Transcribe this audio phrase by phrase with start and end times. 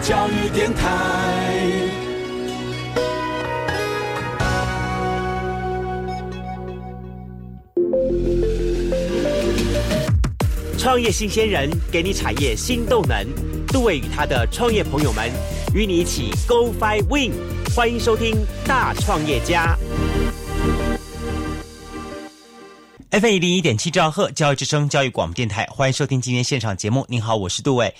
[0.00, 0.90] 教育电台。
[10.78, 13.26] 创业新鲜人给你产业新动能，
[13.68, 15.30] 杜伟与他的创业朋友们
[15.74, 17.32] 与你一起 Go Fly Win，
[17.74, 18.36] 欢迎收听
[18.66, 19.76] 大创业家。
[23.10, 27.06] F 一零一点七兆赫教育之声教育广播电台，欢迎收听今天现场节目。
[27.08, 27.94] 您好，我是杜伟。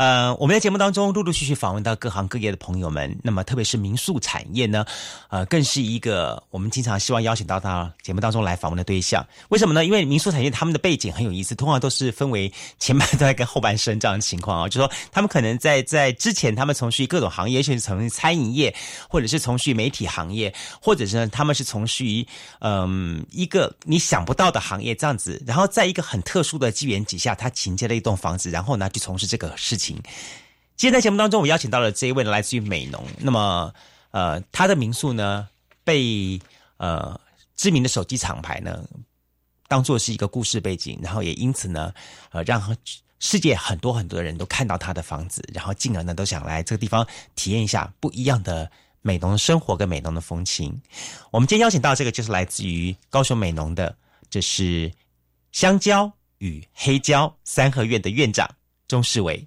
[0.00, 4.82] 呃，我们在节目当中陆陆续续访问到各行各业的朋友们，那么特别是民宿产业呢，
[5.28, 9.22] 呃，更是一个我们经常希望邀请到到节目当中来访问的对象。
[9.50, 9.84] 为什么呢？
[9.84, 18.74] 因为民宿产业他们的背景很有意思，通常都是分为前半段跟后半生这样的情况啊， 就说他们可能在在之前他们从事于各种行业，甚至从事餐饮业，
[19.06, 22.26] 或者是从事于媒体行业，或者是呢他们是从事于
[22.60, 29.89] 嗯一个你想不到的行业这样子，然后在一个很特殊的机缘底下，他承接了一栋房子，然后呢去从事这个事情。
[30.76, 33.04] 今天在节目当中，我邀请到了这一位来自于美农。
[33.18, 33.72] 那么，
[34.10, 35.48] 呃，他的民宿呢，
[35.84, 36.40] 被
[36.78, 37.20] 呃
[37.54, 38.82] 知名的手机厂牌呢
[39.68, 41.92] 当做是一个故事背景，然后也因此呢，
[42.32, 42.76] 呃，让
[43.18, 48.70] 世界很多很多的人都看到他的房子，然后进而呢都想来这个地方体验一下不一样的
[49.02, 50.80] 美农的生活跟美农的风情。
[51.30, 53.94] 我们今天邀请到这个就是来自于高雄美农的，
[54.30, 54.90] 这是
[55.52, 58.48] 香蕉与黑椒三合院的院长
[58.88, 59.46] 钟世伟。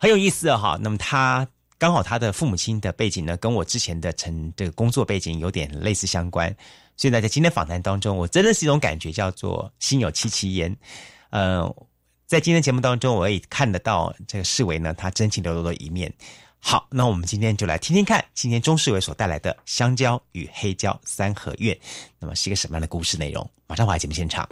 [0.00, 1.46] 很有意思哈，那么他
[1.76, 6.54] 刚好他的父母亲的背景呢，跟我之前的成这个工作背景有点类似相关，
[6.96, 10.76] 所以呢，在今天访谈当中，我真的是一种感觉，叫做心有戚戚焉。
[11.30, 11.68] 呃，
[12.26, 16.12] 在今天节目当中，我也看得到这个世维呢，他真情流露的一面。
[16.60, 21.76] 好，那我们今天就来听听看，今天钟世伟所带来的香蕉与黑椒三合院，
[22.18, 23.48] 那么是一个什么样的故事内容？
[23.66, 24.48] 马上回来节目现场。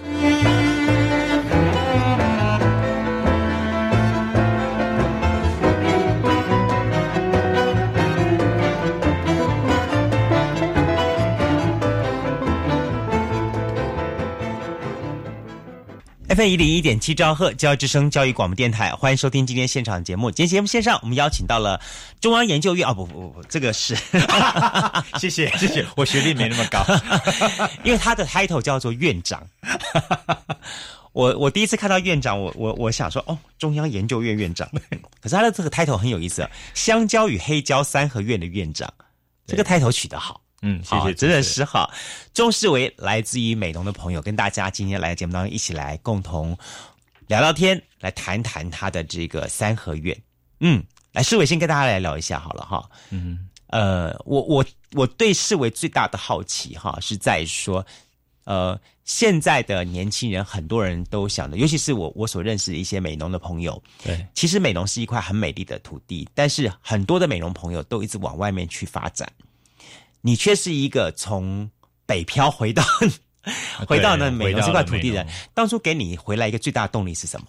[16.45, 20.31] 一零一点七兆赫教育之声教育广播电台，欢迎收听今天现场节目。
[20.31, 21.81] 今天节目线上，我们邀请到了
[22.21, 23.97] 中央研究院啊，不不不，这个是，
[25.19, 26.85] 谢谢谢谢，我学历没那么高，
[27.85, 29.43] 因为他的 title 叫做院长。
[31.13, 34.69] 我我第一次看到院长，我我我想说哦，中央研究院院长，
[35.23, 38.93] 可是他的这个 title 很有意思，香蕉与黑胶三合院的院长，
[39.47, 40.41] 这个 title 取得好。
[40.67, 41.93] 嗯，谢谢，真的是好。
[42.35, 46.59] 钟世伟来自于美农的朋友，跟大家今天来节目当中一起来共同
[47.29, 50.21] 聊聊天，来谈谈他的这个三合院。
[50.59, 50.83] 嗯，
[51.13, 52.85] 来世伟先跟大家来聊一下好了哈。
[53.11, 57.87] 嗯，呃，我我我对世伟最大的好奇哈，是在说，
[58.43, 69.31] 呃，现在的年轻人很多人都想的，尤其是我我所认识的一些美农的朋友，对，其实美农是一块很美丽的土地，但是很多的美农朋友都一直往外面去发展。
[70.27, 71.71] 你却是一个从
[72.05, 72.83] 北漂回到
[73.87, 77.47] 回到那美农这块土地的人，当初给你回来一个最大的动力是什么？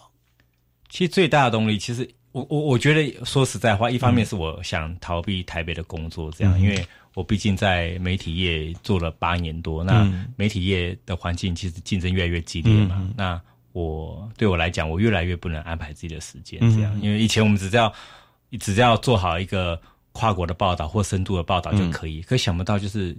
[0.88, 13.10] 其实最大的动力，其实我我我觉得说实在话，一方面是我想逃避台北的工作，这样，因为我毕竟在媒体业做了八年多，那媒体业的环境其实竞争越来越激烈嘛。
[13.16, 13.40] 那
[13.72, 17.92] 我对我来讲，我越来越不能安排自己的时间，这样，因为以前我们只要
[18.60, 19.80] 只要做好一个。
[20.18, 23.16] 跨国的报道或深度的报道就可以，可想不到就是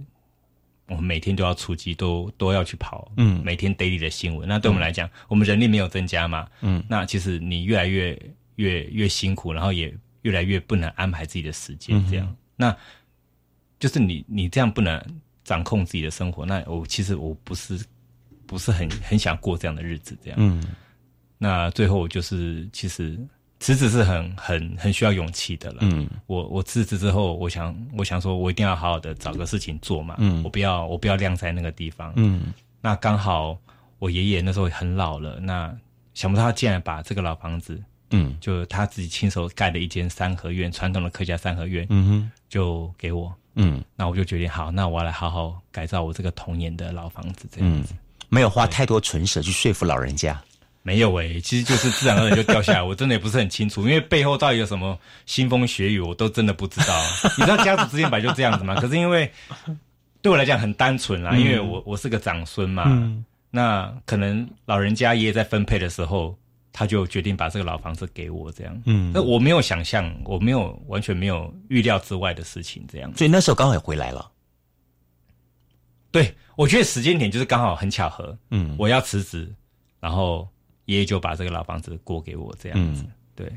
[0.86, 4.46] 我们每天都要出击，都都要去跑，嗯，每天 daily 的新闻。
[4.46, 8.14] 那对我们来讲，我们人力没有增加嘛，嗯，那其实你越来越
[8.56, 12.76] 越越辛苦，然后也越来越不能安排自己的时间，这样，那
[13.78, 15.02] 就是你你这样不能
[15.42, 16.44] 掌控自己的生活。
[16.44, 17.82] 那我其实我不是
[18.46, 20.62] 不是很很想过这样的日子，这样，嗯，
[21.38, 23.18] 那最后就是其实。
[23.60, 25.78] 辞职是很很很需要勇气的了。
[25.82, 30.16] 嗯，我我辞职之后，我想我想说，我一定要好好的找个事情做嘛。
[30.18, 32.12] 嗯，我不要我不要晾在那个地方。
[32.16, 33.56] 嗯，那刚好
[33.98, 35.72] 我爷爷那时候很老了，那
[36.14, 37.78] 想不到他竟然把这个老房子，
[38.10, 43.32] 嗯，就他自己亲手盖的一间三合院，传统的客家三合院，嗯哼，就给我。
[43.56, 47.92] 嗯，那我就决定好，那我要来好好改造我这个童年的老房子，这样子，
[48.30, 50.40] 没有花太多唇舌去说服老人家。
[50.82, 52.82] 没有诶，其实就是自然而然就掉下来。
[52.82, 57.02] 我真的也不是很清楚，因为背后到底有什么腥风血雨，我都真的不知道。
[57.36, 58.74] 你知道家族之间本来就这样子嘛？
[58.80, 59.30] 可是因为
[60.22, 62.84] 对我来讲很单纯啦，因为我我是个长孙嘛。
[63.50, 66.34] 那可能老人家爷爷在分配的时候，
[66.72, 68.82] 他就决定把这个老房子给我这样。
[68.86, 73.12] 嗯，那我没有想象，我没有完全没有预料之外的事情这样。
[73.18, 74.30] 所以那时候刚好也回来了。
[76.10, 78.34] 对，我觉得时间点就是刚好很巧合。
[78.50, 79.52] 嗯，我要辞职，
[80.00, 80.48] 然后。
[80.90, 83.04] 爷爷就把这个老房子过给我，这样子。
[83.36, 83.50] 对，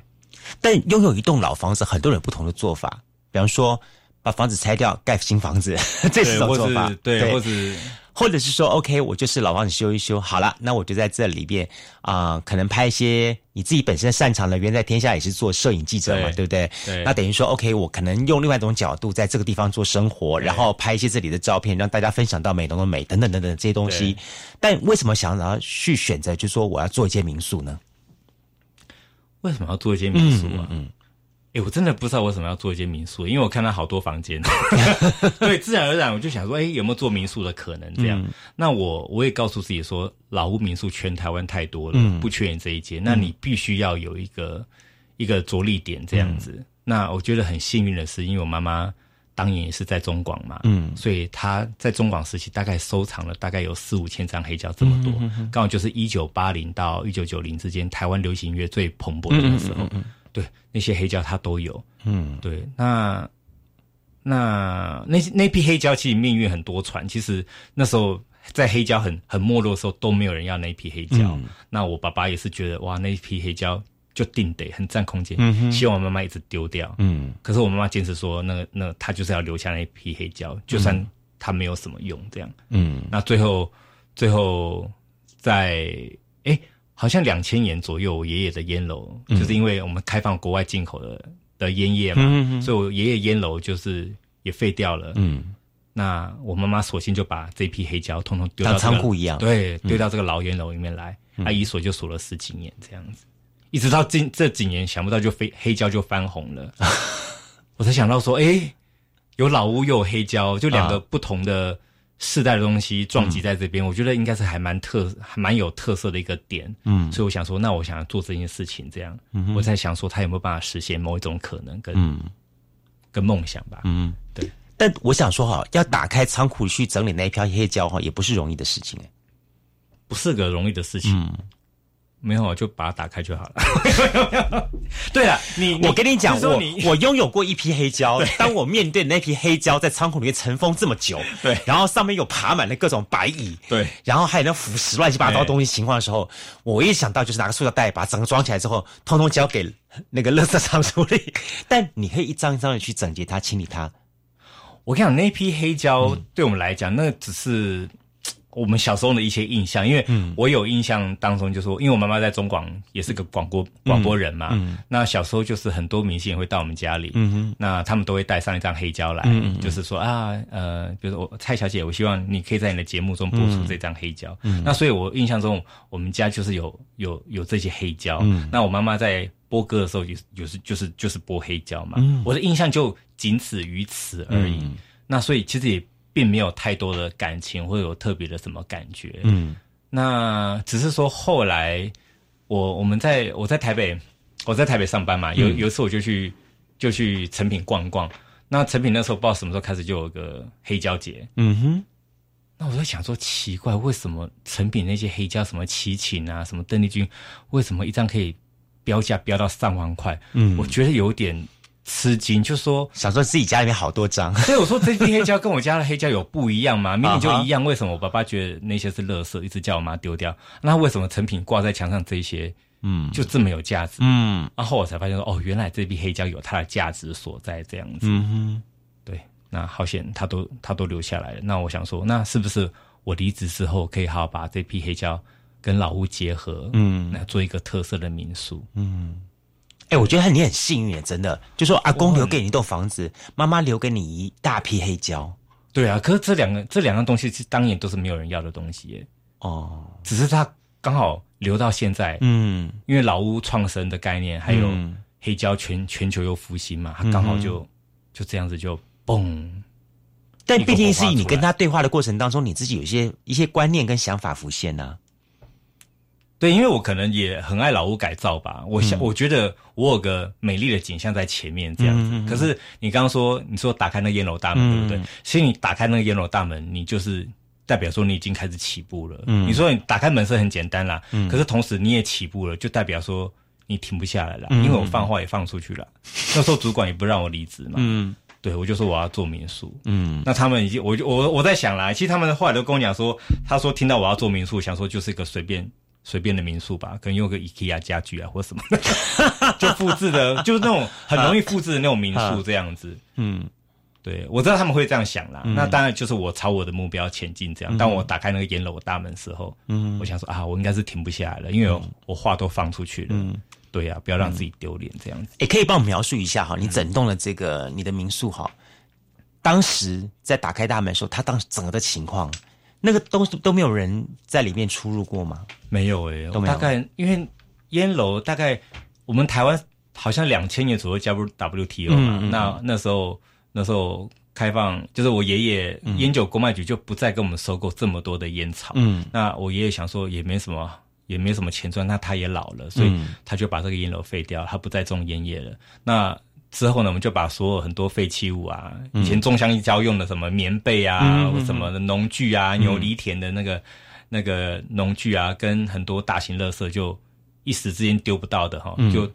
[0.62, 3.01] 但拥有一栋老房子，很多人有不同的做法，
[3.31, 3.80] 比方说
[4.24, 5.78] 把房子拆掉盖新房子，
[6.12, 6.96] 这是对，或种做法是。
[6.96, 7.75] 对，或是
[8.16, 11.68] 或者是说，OK，我就是老房子修一修，好了，那我就在这里边
[12.02, 16.72] 啊、可能拍一些你自己本身擅长的，原在天下也是做摄影记者嘛，对对不对？
[16.86, 24.16] 对那等于说，OK，我可能用另外一种角度，在这个地方做生活，然后拍一些这里的照片，让大家分享到美浓的美等等等等这些东西。
[24.60, 27.80] 但为什么想要去选择，就是说我要做一间民宿呢？
[29.42, 30.68] 为什么要做一间民宿嗯啊？
[31.54, 34.42] 哎、我真的不知道为什么要做一间民宿，因为我看到好多房间，
[35.40, 37.94] 对，自然而然我就想说，哎、有没有做民宿的可能？
[37.94, 44.66] 这样，嗯那我我也告诉自己说，老屋民宿全台湾太多了，嗯不缺你这一间，那你必须要有一个
[45.18, 46.52] 一个着力点这样子。
[46.58, 48.94] 嗯那我觉得很幸运的是，因为我妈妈
[49.34, 59.88] 当年也是在中广嘛，嗯所以她在中广时期大概收藏了大概有四五千张黑胶这么多，嗯刚好就是一九八零到一九九零之间台湾流行音乐最蓬勃的那个时候，
[60.33, 60.44] 对
[60.74, 62.38] 那些黑胶它都有，嗯。
[62.41, 63.30] 对，那
[64.21, 68.21] 那那那批黑胶其实命运很多舛，其实那时候
[68.51, 71.19] 在黑胶很很没落的时候，都没有人要那一批黑胶。
[71.35, 71.45] 嗯。
[71.69, 73.81] 那我爸爸也是觉得哇，那一批黑胶
[74.13, 76.94] 就定得很占空间，希望我妈妈一直丢掉。
[76.97, 77.33] 嗯。
[77.41, 81.07] 可是我妈妈坚持说，那个那她就是要留下那一批黑胶，就算
[81.38, 82.50] 它没有什么用，这样。
[82.69, 83.03] 嗯。
[83.12, 83.71] 那最后
[84.15, 84.89] 最后
[85.38, 85.95] 在
[86.44, 86.59] 诶，
[87.04, 91.22] 好像两千年左右，我爷爷的烟楼、就是因为我们开放国外进口的
[91.60, 94.10] 的烟叶嘛，嗯所以我爷爷烟楼就是
[94.44, 95.12] 也废掉了。
[95.18, 95.54] 嗯，
[95.92, 99.38] 那我妈妈索性就把这批黑胶通通丢到仓库一样。
[99.38, 103.26] 对，丢到这个老烟楼里面来，啊，一锁就锁了十几年这样子，
[103.72, 106.74] 一直到近这几年，想不到就飞黑胶就翻红了，
[107.76, 108.74] 我才想到说，诶，
[109.36, 111.78] 有老屋又有黑胶，就两个不同的
[112.19, 119.18] 世代的东西撞击在这边，我觉得应该是还蛮特、还蛮有特色的一个点，嗯所以我想说，那我想要做这件事情，这样，
[119.56, 122.19] 我在想说，他有没有办法实现某一种可能跟、嗯
[123.12, 123.81] 跟梦想吧？
[123.83, 124.50] 嗯，对。
[124.75, 129.09] 但我想说哈，要打开仓库去整理那一票黑胶哈，也不是容易的事情哎。
[130.07, 131.31] 不是个容易的事情。
[132.24, 134.70] 嗯没有，就把它打开就好了。
[135.12, 138.22] 对了，你我跟你讲，我我拥有过一批黑胶。
[138.38, 146.30] 当我面对那批黑胶在仓库里面尘封这么久，对然后上面有爬满了各种白蚁，对然后还有那腐蚀乱七八糟的东西情况的时候，
[146.64, 149.69] 我一想到就是拿个塑料袋把整个装起来之后，通通交给
[150.10, 151.34] 那个垃圾场处理。
[151.68, 153.92] 但你可以一张一张的去整洁它、清理它。
[154.86, 157.90] 我跟你讲，那批黑胶嗯对我们来讲，那只是
[158.56, 159.88] 我们小时候的一些印象。
[159.88, 164.58] 因为嗯我有印象当中，就是说，因为我妈妈在中广也是个广播广播人嘛，
[164.88, 169.24] 那小时候就是很多明星也会到我们家里，嗯，那他们都会带上一张黑胶来，
[169.62, 174.38] 就是说啊，呃，比如说我蔡小姐，我希望你可以在你的节目中播出这张黑胶。
[174.64, 178.22] 那所以我印象中，我们家就是有有有这些黑胶。
[178.52, 181.98] 那我妈妈在播歌的时候，有有时就是就是播黑胶嘛。
[182.26, 184.64] 我的印象就仅此于此而已。
[185.06, 189.19] 那所以其实也并没有太多的感情，或者有特别的什么感觉。
[189.24, 189.56] 嗯
[189.89, 191.92] 那只是说后来
[192.48, 194.00] 我我们在我在台北
[194.45, 196.33] 我在台北上班嘛，有有一次我就去
[196.77, 198.10] 就去成品逛逛。
[198.50, 201.83] 那成品那时候不知道什么时候开始就有个黑胶节，嗯哼，
[202.57, 207.07] 那我在想说奇怪，为什么成品那些黑胶什么齐秦啊，什么邓丽君，
[207.49, 208.35] 为什么一张可以
[208.83, 210.19] 标价标到上万块？
[210.33, 211.35] 嗯我觉得有点
[211.85, 214.33] 吃惊，就说想说自己家里面好多张。
[214.44, 216.95] 所以我说这批黑胶跟我家的黑胶有不一样吗？
[216.97, 220.35] 明明就一样，为什么我爸爸觉得那些是垃圾，一直叫我妈丢掉？
[220.61, 223.97] 那为什么成品挂在墙上这些嗯就这么有价值？
[223.99, 227.99] 嗯然后我才发现说，哦，原来这批黑胶有它的价值所在，这样子。
[228.04, 228.63] 嗯哼，
[229.04, 231.40] 对，那好险，他都他都留下来了。
[231.42, 232.69] 那我想说，那是不是
[233.04, 235.21] 我离职之后可以好好把这批黑胶
[235.61, 238.66] 跟老屋结合，嗯那做一个特色的民宿？
[239.94, 245.31] 哎、我觉得你很幸运，真的，就说阿公留给你一栋房子，妈妈留给你一大批黑胶。
[245.71, 249.07] 对啊，可是这两个这两样东西是当年都是没有人要的东西耶，
[249.40, 254.97] 哦，只是他刚好留到现在，嗯因为老屋创生的概念，还有嗯。
[255.26, 257.66] 黑胶全全球又复兴嘛，他刚好就、
[258.12, 259.50] 就这样子就嘣。
[260.45, 264.97] 但毕竟是你跟他对话的过程当中，你自己有一些一些观念跟想法浮现呢、
[266.44, 272.30] 对，因为我可能也很爱老屋改造吧，我想、我觉得我有个美丽的景象在前面这样子。
[272.30, 275.09] 可是你刚刚说，你说打开那烟楼大门，对不对？
[275.23, 277.26] 其实你打开那个烟楼大门，你就是
[277.66, 279.23] 代表说你已经开始起步了。
[279.26, 283.33] 你说你打开门是很简单啦，可是同时你也起步了，就代表说
[283.66, 284.50] 你停不下来了。
[284.52, 285.88] 因为我放话也放出去了，
[286.35, 287.76] 那时候主管也不让我离职嘛。
[287.78, 289.73] 嗯对，我就说我要做民宿。
[289.85, 295.66] 嗯那他们已经，我就我我在想啦，其实他们后来都跟我讲说，他说听到我要做民宿，想说就是一个随便
[296.04, 298.78] 随便的民宿吧，可能用个 IKEA 家具啊或什么的，
[299.57, 302.98] 就复制的，就是那种很容易复制的那种民宿这样子。
[303.16, 303.50] 嗯，
[304.02, 305.42] 对，我知道他们会这样想啦。
[305.45, 307.78] 那当然就是我朝我的目标前进这样。
[307.78, 313.07] 当我打开那个烟楼大门时候，嗯，我想说啊，我应该是停不下来了，因为我话都放出去了。
[313.12, 313.33] 嗯，
[313.72, 315.31] 对呀，不要让自己丢脸这样子。
[315.40, 318.52] 也可以帮我描述一下哈，你整栋的这个你的民宿哈，
[319.42, 322.30] 当时在打开大门的时候，它当时整个的情况。
[322.85, 325.45] 那个都都没有人在里面出入过吗？
[325.69, 327.25] 没有诶，大概因为
[327.69, 328.59] 烟楼大概
[329.06, 329.57] 我们台湾
[329.95, 333.18] 好像两千年左右加入 WTO 嘛，那那时候
[333.54, 338.73] 那时候开放，就是我爷爷烟酒公卖局就不再跟我们收购这么多的烟草。
[338.75, 340.69] 嗯，那我爷爷想说也没什么
[341.07, 345.56] 也没什么钱赚，那他也老了，所以他就把这个烟楼废掉，他不再种烟叶了。
[345.85, 346.19] 那
[346.54, 353.62] 之后呢，我们就把所有很多废弃物啊，以前种香蕉用的什么棉被啊，或什么的农具啊，牛犁田的那个
[354.07, 356.98] 那个农具啊，跟很多大型垃圾，就
[357.44, 359.06] 一时之间丢不到的哈，就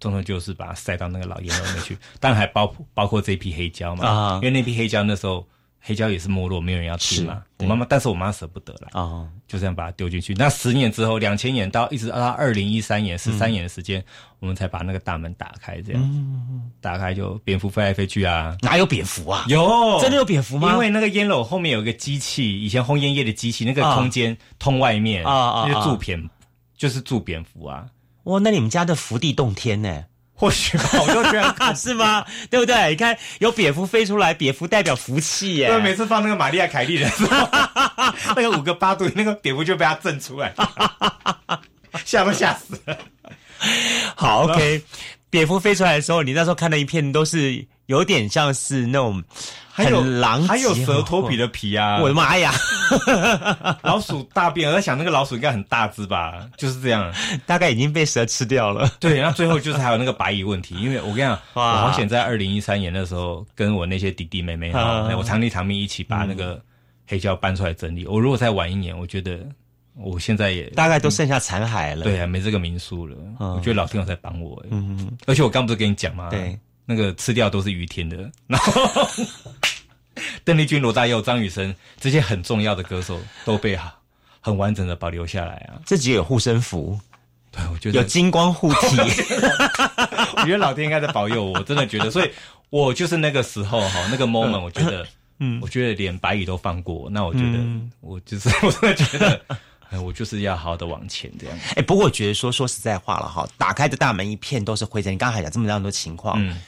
[0.00, 1.96] 通通就是把它塞到那个老烟楼里面去。
[2.18, 5.46] 当然还包包括这批黑胶嘛，因为那批黑胶那时候。
[5.86, 7.42] 黑胶也是没落，没有人要吃嘛。
[7.58, 10.32] 我妈妈，但是我妈舍不得了啊，就这样把它丢进去。
[10.32, 14.02] 那十年之后，两千年到一直到二零一三年，十三年的时间，
[14.38, 18.56] 我们才把那个大门打开，这样打开就蝙蝠飞来飞去啊。
[18.62, 19.44] 哪有蝙蝠啊？
[19.46, 20.72] 有，真的有蝙蝠吗？
[20.72, 26.30] 因为那个烟楼后面有一个机器，以前烘烟叶的机器，那个空间通外面啊啊，就是住蝙，
[26.78, 27.86] 就是住蝙蝠啊。
[28.22, 30.04] 哇，那你们家的福地洞天呢？
[30.44, 32.22] 或许吧，我都觉得 是吗？
[32.50, 32.90] 对不对？
[32.90, 35.68] 你看有蝙蝠飞出来，蝙蝠代表福气耶。
[35.68, 37.48] 对，每次放那个玛利亚凯莉的时候，
[38.36, 40.54] 那个五个八度，那个蝙蝠就被他震出来，
[42.04, 42.98] 吓都吓死了。
[44.14, 44.82] 好，OK，
[45.30, 47.66] 蝙蝠飞出来的时候，你那时候看到一片都是。
[47.86, 49.22] 有点像是那种
[49.74, 51.98] 很狼，还有蛇脱皮的皮啊！
[52.00, 52.52] 我的妈呀，
[53.82, 54.68] 老鼠大便！
[54.70, 56.48] 我在想那个老鼠应该很大只吧？
[56.56, 57.12] 就是这样，
[57.44, 58.88] 大概已经被蛇吃掉了。
[59.00, 66.60] 对，然后最后就是还有那个白蚁问题，因为我跟你讲， 我好险在二零一三年的时候，跟我那些弟弟妹妹哈，我堂弟堂妹一起把那个
[67.08, 68.06] 黑胶搬出来整理。
[68.06, 69.40] 我如果再晚一年，我觉得
[69.96, 72.04] 我现在也大概都剩下残骸了。
[72.04, 73.16] 对啊，没这个民宿了。
[73.40, 74.64] 我觉得老天有在帮我。
[74.70, 76.28] 嗯，而且我刚不是跟你讲吗？
[76.30, 76.56] 对。
[76.86, 79.08] 那个吃掉都是于天的， 然后
[80.44, 83.78] 邓丽君、罗大佑、张雨生这些很重要的歌手都被
[84.40, 85.80] 很完整的保留下来啊。
[85.84, 86.98] 自己有护身符，
[87.50, 88.96] 对我觉得有金光护体，
[90.36, 92.30] 我觉得老天应该在保佑我，真的觉得，所以
[92.70, 95.06] 我就是那个时候哈，那个 moment，我觉得，
[95.40, 97.58] 嗯，我觉得连白蚁都放过，那我觉得
[98.00, 99.40] 我就是我真的觉得。
[100.02, 101.56] 我就是要好好的往前这样。
[101.76, 105.12] 哎，不过我觉得说说实在话了哈，打开的大门一片都是灰尘。
[105.12, 106.60] 你刚才讲这么样多情况，嗯，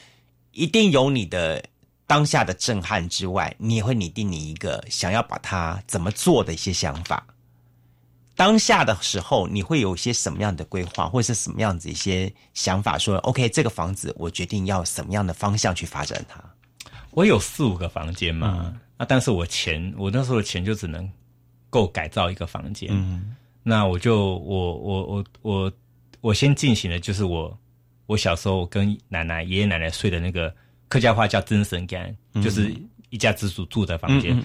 [0.57, 1.63] 一定有你的
[2.07, 7.27] 当下的震撼之外，你也会拟定你一个想要把它怎么做的一些想法。
[8.35, 12.99] 当下的时候，你会有一些什么样的规划，或者是什么样子一些想法？
[12.99, 16.43] 说 OK，这个房子我决定要什么样的方向去发展它。
[17.11, 21.09] 我有四五个房间嘛，啊，但是我钱，我那时候的钱就只能。
[21.69, 25.73] 够改造一个房间，嗯那我就我我我我
[26.23, 27.59] 我先进行的就是我
[28.07, 30.55] 我小时候跟奶奶爷爷奶奶睡的那个
[30.89, 32.75] 客家话叫真神干，就是
[33.11, 34.37] 一家之主住的房间，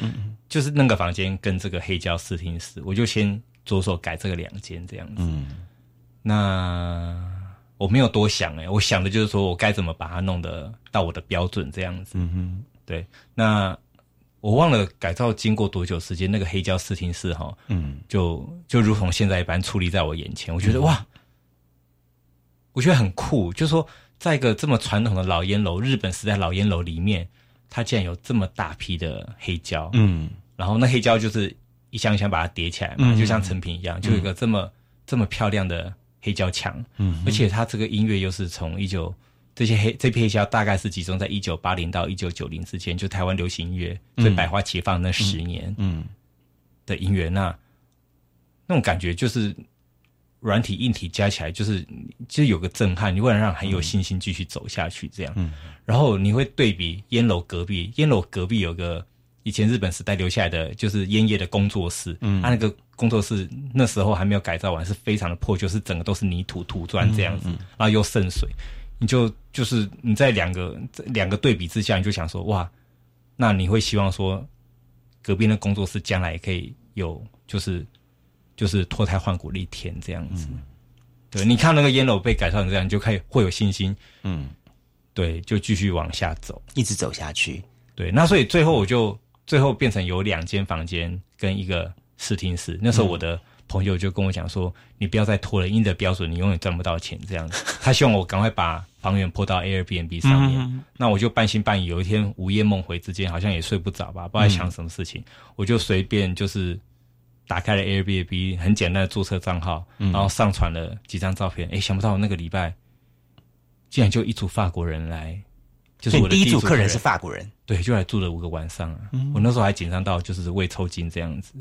[0.50, 5.24] 就是那个房间跟这个黑胶视听室，我就先着手改这个两间这样子。
[6.22, 7.18] 那
[7.78, 12.14] 我没有多想哎，我想的就是说我该怎么把它弄得到我的标准这样子。
[12.16, 13.78] 嗯哼，对，那。
[14.42, 20.52] 我忘了改造经过多久时间，那个黑胶视听室哈，嗯，就就如同现在一般矗立在我眼前。
[20.52, 21.06] 我觉得哇，
[22.74, 23.88] 我觉得很酷，就是说，
[24.20, 27.28] 在一个这么传统的老烟楼，日本时代老烟楼里面，
[27.70, 31.56] 它竟然有这么大批的黑胶，嗯，然后那黑胶就是
[31.90, 34.72] 一箱一箱把它叠起来嘛，就像成品一样，就有一个这么
[35.06, 39.14] 这么漂亮的黑胶墙，嗯，而且它这个音乐又是从一九。
[39.54, 46.06] 这些黑这批黑胶大概是集中在一九八零到一九九零之间，就台湾流行音乐最百花齐放那十年，嗯，
[46.86, 47.54] 的音乐，那
[48.66, 49.54] 那种感觉就是
[50.42, 51.82] 软体硬体加起来，就是
[52.28, 55.32] 其实有个震撼，你会让很有信心继续走下去这样。
[55.38, 55.54] 嗯，
[55.86, 59.06] 然后你会对比烟楼隔壁，烟楼隔壁有个
[59.44, 68.50] 以前日本时代留下来的就是烟叶的工作室，嗯，他那个工作室那时候还没有改造完，是非常的破旧，是整个都是泥土土砖这样子，然后又渗水。
[69.00, 72.70] 你就就是你在两个两个对比之下，你就想说哇，
[73.36, 74.48] 那你会希望说，
[75.24, 77.84] 隔壁的工作室将来也可以有就是
[78.62, 80.48] 就是脱胎换骨的一天这样子。
[81.32, 83.98] 对，你看那个烟楼被改造成这样，你就可以会有信心。
[84.22, 84.50] 嗯，
[85.16, 87.64] 对，就继续往下走，一直走下去。
[87.96, 92.80] 对，那所以最后我就最后变成有两间房间跟一个视听室。
[92.84, 97.66] 那时候我的朋友就跟我讲说，你不要再拖了，因的标准你永远赚不到钱这样子。
[97.82, 100.84] 他希望我赶快把房源泼到 Airbnb 上面。
[100.98, 105.24] 那我就半信半疑，有一天午夜梦回之间，好像也睡不着吧，不知道想什么事情，
[105.56, 106.80] 我就随便就是
[107.52, 111.68] 打开了 Airbnb，很简单的注册账号，然后上传了几张照片。
[111.70, 112.74] 哎，想不到那个礼拜，
[113.90, 115.38] 竟然就一组法国人来。
[116.00, 119.02] 就是我的第一组客人是法国人，对，就来住了五个晚上啊。
[119.36, 121.54] 我那时候还紧张到就是胃抽筋这样子，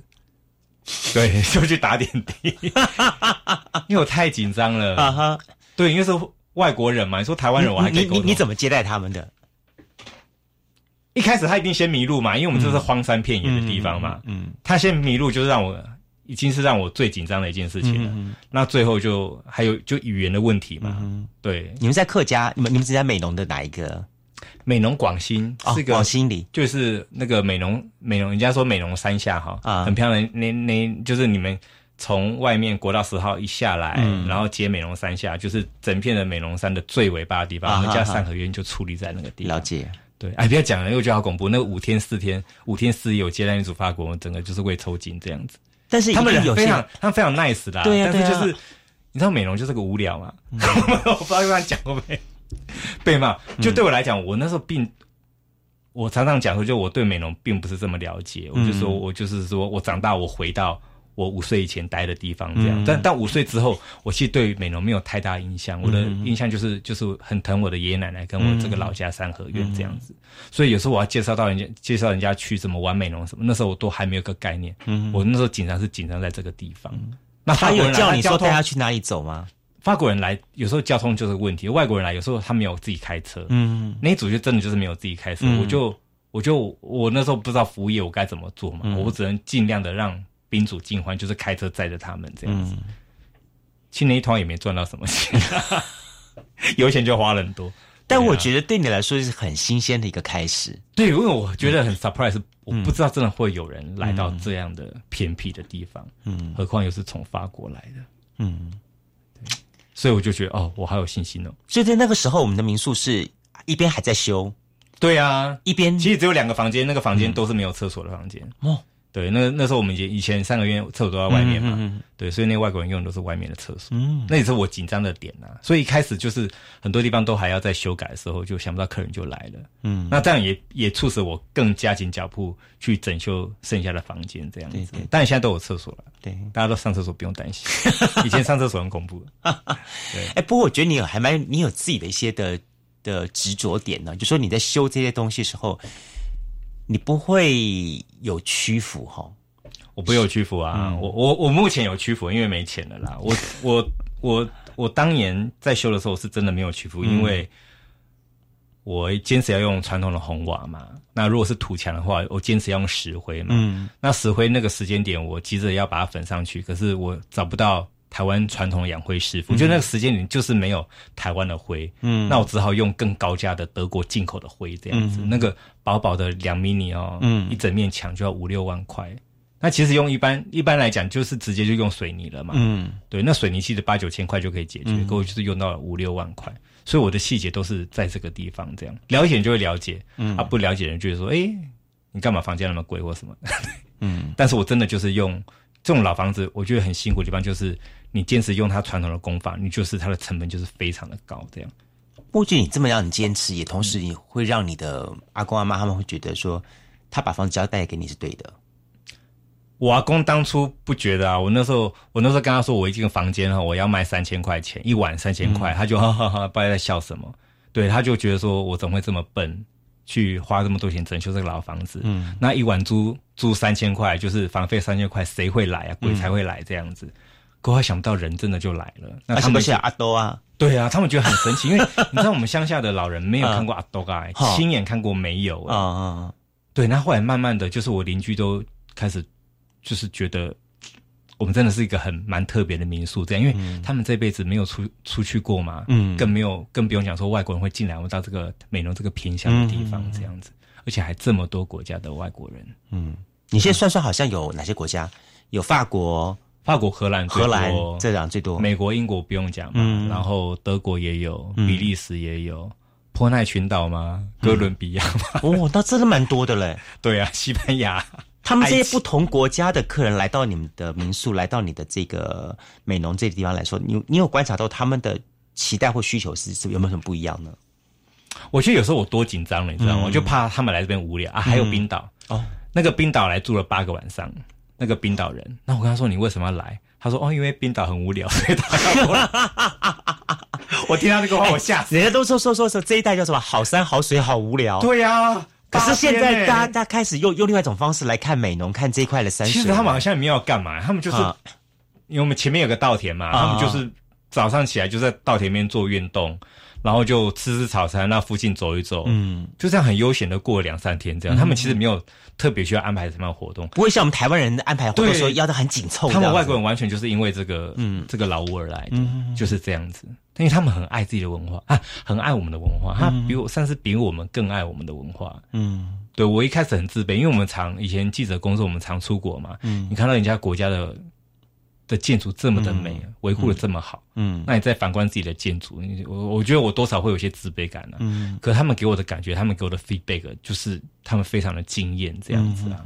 [1.13, 2.57] 对， 就去打点滴，
[3.89, 4.95] 因为我太紧张了。
[4.95, 5.39] 啊哈，
[5.75, 6.13] 对，因为是
[6.55, 9.29] 外国人嘛，你说台湾人我还你你你怎么接待他们的？
[11.15, 14.21] 一开始他一定先迷路嘛，因为我们这是荒山片野的地方嘛。
[14.25, 15.77] 嗯，他先迷路就是让我
[16.27, 18.35] 已经是让我最紧张的一件事情了。
[18.51, 20.97] 那最后就还有就语言的问题嘛。
[21.43, 24.05] 对，你们在客家，你们你们是在美浓的哪一个？
[24.65, 30.29] 美浓广兴是个广兴里，就是那个美浓美浓，人家说美浓山下哈啊，很漂亮。
[30.33, 31.59] 那那就是你们
[31.99, 33.95] 从外面国道十号一下来，
[34.29, 37.79] 然后接美浓山下，就是整片的美浓山的最尾巴的地方。
[37.79, 39.57] 我们家三合院就矗立在那个地方。
[39.57, 39.91] 了解，
[40.21, 41.49] 对，哎，不要讲了，因为我觉得好恐怖。
[41.49, 45.57] 那五天四天，五天四夜，我接待一组法国，整个就是胃抽筋这样子。
[45.89, 48.55] 但是他们有非常，他们非常 nice 的，但是就是
[49.13, 52.21] 你知道美容就是个无聊嘛， 我不知道刚讲过没。
[53.03, 54.87] 被骂，就对我来讲，我那时候并，
[55.95, 58.51] 我常常讲说，就我对美容并不是这么了解。
[58.53, 60.79] 我就说，我就是说我长大，我回到
[61.21, 62.83] 我五岁以前待的地方这样。
[62.87, 65.81] 但但五岁之后，我其实对美容没有太大印象。
[65.83, 70.15] 我的印象就是就是很疼我的爷爷奶奶跟我这个老家三合院这样子。
[70.51, 74.75] 所以有时候我要介绍到人家，介绍人家去什么玩美容什么，那时候我都还没有个概念。
[75.13, 76.93] 我那时候紧张是紧张在这个地方。
[77.45, 79.47] 那他有叫你说带他去哪里走吗？
[79.81, 83.47] 法国人来有时候交通就是问题，外国人来有时候他没有自己开车。
[83.49, 85.99] 嗯，那一组就真的就是没有自己开车，我就
[86.33, 92.77] 我就我那时候不知道服务业我该怎么做嘛，我只能尽量的让宾主尽欢，就是开车载着他们这样子。
[93.91, 95.41] 其实那一团也没赚到什么钱，
[96.77, 97.73] 油钱就花了很多。
[98.07, 100.79] 但我觉得对你来说是很新鲜的一个开始。
[100.95, 108.05] 对，因为我觉得很 surprise，我不知道真的会有人来到这样的偏僻的地方，嗯，何况又是从法国来的，
[108.39, 108.73] 嗯。
[109.95, 111.53] 所以我就觉得哦，我好有信心哦。
[111.69, 113.29] 所以在那个时候，我们的民宿是
[113.67, 114.53] 一边还在修，
[114.99, 115.99] 对啊，一边。
[115.99, 118.49] 其实只有两个房间，那个房间都是没有厕所的房间。
[118.61, 118.83] 哦。
[119.13, 123.89] 对，那那时候我们以以前三个月厕所都在外面嘛，对，所以那外国人用的都是外面的厕所。
[123.91, 125.49] 嗯，那也是我紧张的点呐。
[125.63, 126.49] 所以一开始就是
[126.81, 129.61] 很多地方都还要在修改的时候，就想不到客人就来了。
[129.83, 134.93] 嗯，那这样也也促使我更加紧脚步去整修剩下的房间，这样子。
[135.11, 137.67] 但现在都有厕所了，对，大家都上厕所不用担心。
[138.25, 139.21] 以前上厕所很恐怖。
[140.15, 142.57] 对，哎，不过我觉得你有还蛮，你有自己的一些的
[143.03, 145.77] 的执着点呢，就说你在修这些东西时候。
[146.91, 149.25] 你不会有屈服哈？
[149.95, 150.93] 我不有屈服啊！
[151.01, 153.17] 我我我目前有屈服，因为没钱了啦。
[153.23, 153.89] 我我
[154.21, 157.49] 我我当年在修的时候是真的没有屈服，因为
[158.83, 160.89] 我坚持要用传统的红瓦嘛。
[161.13, 163.51] 那如果是土墙的话，我坚持要用石灰嘛。
[163.51, 167.89] 嗯，那石灰那个时间点，我急着要把它粉上去，可是我找不到。
[168.11, 179.09] 台湾传统养灰师傅，我觉得那个时间里就是没有台湾的灰，嗯，那我只好用更高价的德国进口的灰这样子，那个薄薄的两米米哦，嗯，一整面墙就要五六万块。
[179.63, 186.53] 那其实用一般一般来讲，就是直接就用水泥了嘛，嗯，对，那水泥其实八九千块就可以解决，可我就是用到了五六万块，
[186.85, 188.97] 所以我的细节都是在这个地方这样。
[189.09, 191.55] 了解就会了解，嗯，啊，不了解人就会说，哎，
[192.11, 193.37] 你干嘛房间那么贵或什么？
[194.01, 195.41] 嗯， 但是我真的就是用
[195.83, 197.79] 这种老房子，我觉得很辛苦的地方就是。
[198.13, 201.47] 你坚持用他传统的功法，你就是它的成本就是非常的高。
[201.53, 201.71] 这样，
[202.31, 206.63] 不仅你这么让你坚持，也同时你会让你的阿公阿妈他们会觉得说，
[207.11, 208.53] 他把房子交代给你是对的。
[209.79, 217.33] 我阿公当初不觉得啊，我那时候我那时候跟他说，我一进房间哈，我要卖三千块钱一晚三千块，他就哈哈哈，不知道在笑什么。
[217.73, 219.65] 对，他就觉得说我怎么会这么笨，
[220.05, 222.01] 去花这么多钱整修这个老房子？
[222.03, 225.97] 嗯，那一晚租租三千块，就是房费三千块，谁会来啊？
[226.01, 227.11] 鬼才会来这样子。
[227.63, 230.41] 可我想不到人真的就来了，那他们是阿多啊？
[230.57, 235.77] 对啊，他们觉得很神奇，因为 你知道我们乡下的老人没有看过阿多啊，亲眼看过没有啊？
[235.77, 236.35] 啊，
[236.73, 238.63] 对，那后来慢慢的就是我邻居都
[238.95, 239.25] 开始
[239.83, 240.55] 就是觉得
[241.39, 250.51] 我们真的是一个很蛮特别的民宿，这样，因为他们这辈子没有出出去过嘛，嗯，更没有更不用讲说外国人会进来我到这个美浓这个偏乡的地方这样子，
[250.87, 253.17] 而且还这么多国家的外国人，嗯，
[253.49, 255.11] 你现在算算好像有哪些国家？
[255.51, 256.37] 有法国。
[256.65, 262.71] 法国、荷兰、荷兰这两最多，美国、英国不用讲嘛，然后德国也有，比利时也有，
[263.13, 264.23] 波奈群岛吗？
[264.41, 265.41] 哥伦比亚吗？
[265.43, 266.79] 哦，那真的蛮多的嘞。
[267.01, 268.05] 对啊，西班牙、
[268.45, 275.19] 他们这些不同国家的客人来到你们的民宿，来到你的这个美浓这个地方来说，你你有观察到他们的
[275.55, 277.51] 期待或需求是是有没有什么不一样呢？
[278.51, 280.05] 我觉得有时候我多紧张了，你知道吗？
[280.05, 281.41] 我就怕他们来这边无聊啊。
[281.41, 284.31] 还有冰岛哦，那个冰岛来住了八个晚上，
[284.81, 286.81] 那个冰岛人，那我跟他说你为什么要来？
[286.99, 289.29] 他说哦，因为冰岛很无聊， 所以他要过来。
[290.89, 291.95] 我听到这个话，我吓死。
[291.95, 299.53] 人家都说说说说这一代叫什么好山好水好无聊，对呀、可是现在大家大家开始用用另外一种方式来看美农，看这一块的山水。
[299.53, 301.37] 其实他们好像没有要干嘛，他们就是、啊
[302.09, 303.89] 因为我们前面有个稻田嘛，啊他们就是
[304.31, 306.39] 早上起来就在稻田里面做运动，
[306.83, 312.01] 然后就吃吃早餐，那附近走一走，嗯，就这样很悠闲的过了两三天，这样、他们其实没有
[312.39, 313.69] 特别需要安排什么样的活动。
[313.69, 318.99] 不会像我们台湾人的安排活动对说要的很紧凑他们外国人完全就是因为这个，嗯，这个劳务而来的，
[319.37, 320.07] 就是这样子。
[320.39, 325.37] 因为他们很爱自己的文化啊，很爱我们的文化，他比我算是比我们更爱我们的文化。
[325.53, 325.99] 嗯。
[326.15, 329.87] 对我一开始很自卑，因为我们常以前记者工作，我们常出国嘛，嗯。
[329.91, 330.97] 你看到人家国家的
[331.91, 337.97] 的建筑这么的美，维护的这么好，嗯那你再反观自己的建筑，你我我觉得我多少会有些自卑感啊。
[337.99, 342.85] 嗯可他们给我的感觉，他们给我的 feedback 就是他们非常的惊艳这样子啊。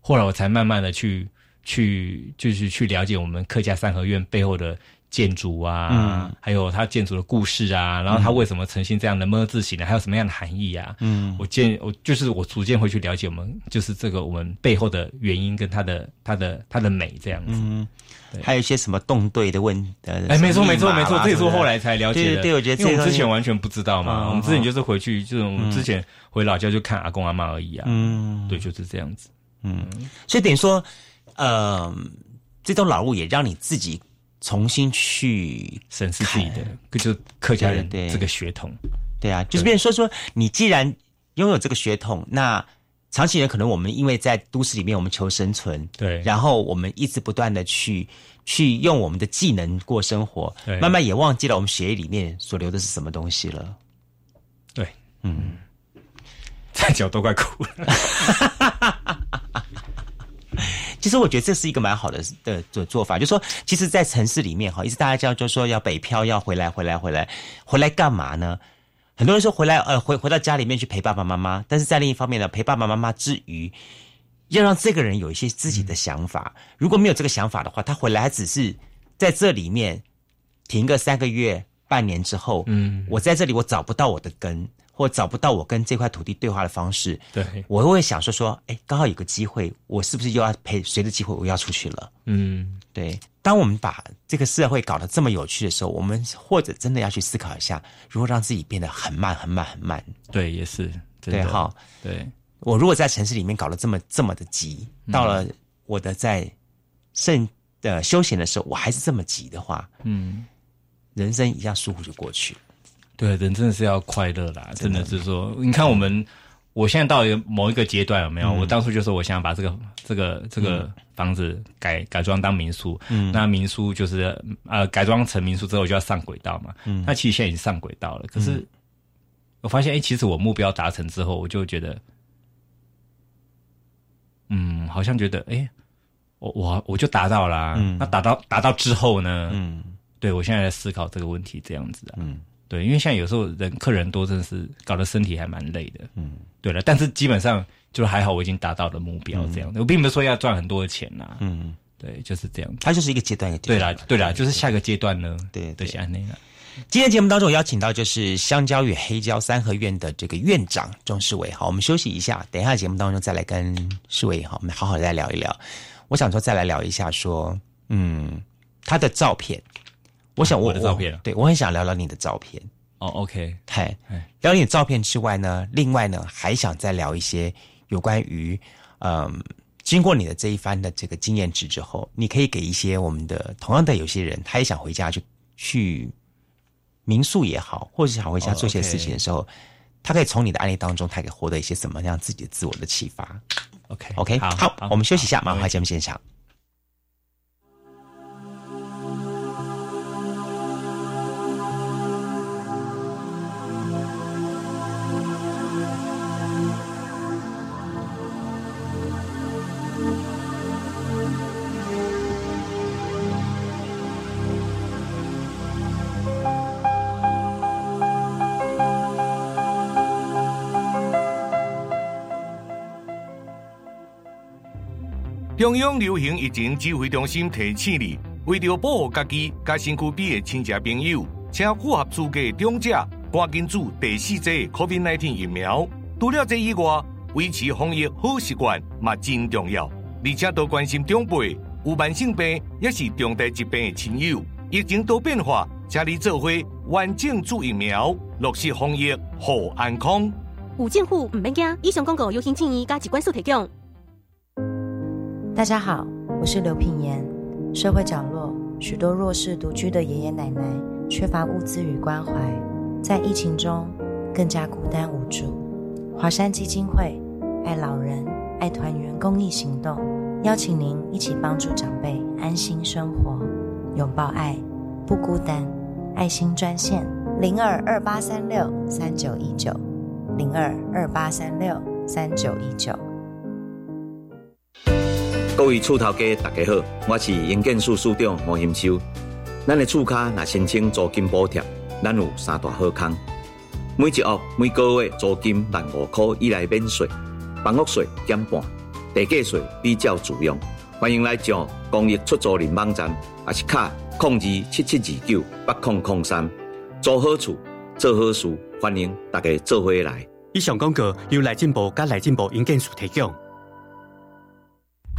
[0.00, 1.28] 后来我才慢慢的去
[1.62, 4.78] 去就是去了解我们客家三合院背后的
[5.12, 9.84] 建筑啊，嗯还有它建筑的故事啊，然后它为什么呈现这样的么字形呢？
[9.84, 10.96] 还有什么样的含义啊？
[11.00, 17.52] 嗯我建我就是我逐渐会去了解我们就是这个我们背后的原因跟它的它的它的美这样子。
[17.52, 17.86] 嗯，
[18.42, 22.40] 还有一些什么动对的问呃，哎，没错，没错，没错，这也是我后来才了解的。
[22.40, 24.24] 对我觉得因为我们之前完全不知道嘛。
[24.24, 27.84] 嗯我们之前就是回去，就是我们之前回老家就看阿公阿妈而已啊。
[27.86, 29.28] 嗯对，就是这样子。
[29.62, 29.86] 嗯
[30.26, 30.82] 所以等于说，
[31.36, 31.94] 呃，
[32.64, 34.00] 这栋老屋也让你自己
[34.42, 38.12] 重新去，审视自己的，就客家人对对。
[38.12, 38.70] 这个血统。
[39.18, 40.94] 对啊，就是变成说说，你既然
[41.34, 42.62] 拥有这个血统，那
[43.12, 46.20] 长期人可能我们因为在都市里面我们求生存，对。
[46.22, 48.06] 然后我们一直不断的去
[48.44, 53.76] 去用我们的技能过生活对，慢慢也忘记了我们血液里面所流的是什么东西了。
[54.74, 54.88] 对，
[55.22, 55.56] 嗯，
[56.74, 58.71] 在脚都快哭了。
[61.02, 67.28] 其实我觉得这是一个蛮好的的的做法，就是说，其实，在城市里面哈，一直大家叫就说要北漂，要回来，回来，回来，
[67.66, 68.58] 回来干嘛呢？
[69.16, 73.70] 很多人说回来，呃，回回到家里面去陪爸爸妈妈，但是在另一方面呢，陪爸爸妈妈之余，
[74.48, 76.54] 要让这个人有一些自己的想法。
[76.78, 78.74] 如果没有这个想法的话，他回来还只是
[79.18, 80.02] 在这里面
[80.68, 92.12] 停个三个月、半年之后，嗯，我在这里我找不到我的根，或找不到我跟这块土地对话的方式，对，我会想说说，哎，刚好有个机会，我是不是又要陪随着机会我要出去了？
[92.26, 100.04] 嗯，对，当我们把这个社会搞得这么有趣的时候，我们或者真的要去思考一下，如何让自己变得很慢、很慢、很慢。
[100.30, 102.28] 对，也是，对哈，对，
[102.60, 105.46] 我如果在城市里面搞得这么这么的急，到了
[105.86, 106.48] 我的在
[107.14, 107.48] 剩
[107.80, 110.44] 的休闲的时候，我还是这么急的话，嗯，
[111.14, 112.60] 人生一下疏忽就过去了。
[113.22, 116.26] 对，人真的是要快乐啦，真的是说，你看我们，
[116.72, 118.52] 我现在到一个某一个阶段，有没有？
[118.52, 128.66] 我当初就说我想把这个这个这个房子改改装当民宿，嗯，那民宿就是呃改装成民宿之后就要上轨道嘛，嗯，那其实现在已经上轨道了，可是
[129.60, 131.96] 我发现，哎，其实我目标达成之后，我就觉得，
[134.48, 135.70] 嗯，好像觉得，哎，
[136.40, 139.84] 我我我就达到啦，嗯，那达到达到之后呢，嗯。
[140.18, 142.40] 对我现在在思考这个问题，这样子啊，嗯
[142.72, 146.08] 对，因为现在有时候人客人多，真的是搞得身体还蛮累的。
[146.14, 149.70] 嗯，对了，但是基本上就还好，我已经达到了目标，这样。
[149.76, 152.76] 我并不是说要赚很多的钱啦，嗯，对，就是这样。
[152.80, 153.78] 它就是一个阶段一个阶对。
[153.78, 156.38] 啦，对啦，就是下个阶段呢，对对，是安内啦。
[156.88, 161.50] 今天节目当中，我邀请到就是香蕉与黑胶三合院的这个院长钟世伟。
[161.50, 163.76] 好，我们休息一下，等一下节目当中再来跟
[164.08, 165.54] 世伟好，我们好好再聊一聊。
[166.08, 167.54] 我想说，再来聊一下说，
[167.90, 168.42] 嗯，
[168.86, 169.62] 他的照片。
[170.36, 172.62] 我想我我的照片啊对我很想聊聊你的照片。
[172.98, 177.52] 哦，OK，嗨哎，聊你的照片之外呢，另外呢，还想再聊一些
[177.88, 178.58] 有关于，
[179.00, 179.42] 嗯，
[179.82, 185.20] 经过你的这一番的这个经验值之后，你可以给一些我们的同样的有些人，他也想回家去
[185.56, 186.08] 去
[187.04, 189.44] 民宿也好，或者是想回家哦做些事情的时候，
[190.00, 193.40] 他可以从你的案例当中，他可以获得一些什么样自己的自我的启发。
[193.88, 196.20] OK OK，好，好，我们休息一下，马上回好节目现场。
[225.62, 235.88] 中央流行疫情指挥中心提醒你，为了保护家己、甲身躯边的亲戚朋友，请符合资格的长者赶紧注第四剂 COVID-19 疫苗。
[236.18, 237.00] 除了这以外，
[237.36, 239.88] 维持防疫好习惯嘛真重要。
[240.24, 244.42] 而且多关心长辈、有慢性病也是重大疾病的亲友。
[244.68, 246.50] 疫情多变化，请你做伙
[246.88, 250.28] 完整注疫苗，落实防疫好安康。
[250.76, 253.70] 有政府唔免惊，以上广告由行政院加机关所提供。
[255.54, 256.06] 大家好，
[256.40, 257.22] 我是刘品言。
[257.74, 260.62] 社会角落许多弱势独居的爷爷奶奶，
[261.10, 262.32] 缺乏物资与关怀，
[263.02, 263.86] 在疫情中
[264.34, 265.54] 更加孤单无助。
[266.16, 267.20] 华山基金会
[267.66, 268.24] 爱老人、
[268.60, 269.98] 爱团圆公益行动，
[270.42, 273.38] 邀请您一起帮助长辈安心生活，
[273.94, 274.56] 拥抱爱，
[275.06, 275.62] 不孤单。
[276.16, 277.06] 爱心专线
[277.40, 279.70] 零二二八三六三九一九
[280.38, 282.92] 零二二八三六三九一九。
[285.62, 289.00] 各位厝头家，大家好，我是营建署署长毛兴修。
[289.64, 291.62] 咱的厝卡若申请租金补贴，
[292.02, 293.16] 咱有三大好康。
[293.96, 297.06] 每一屋每个月租金万五块以内免税，
[297.62, 298.60] 房屋税减半，
[299.14, 300.58] 地价税比较自用。
[300.98, 306.50] 欢迎来上公益出租人网站，也是卡控制七七二九八空空三，
[307.00, 307.54] 租好厝，
[307.96, 308.48] 做好事，
[308.80, 310.26] 欢迎大家做伙来。
[310.54, 313.32] 以上广告由来进步甲来进步营建署提供。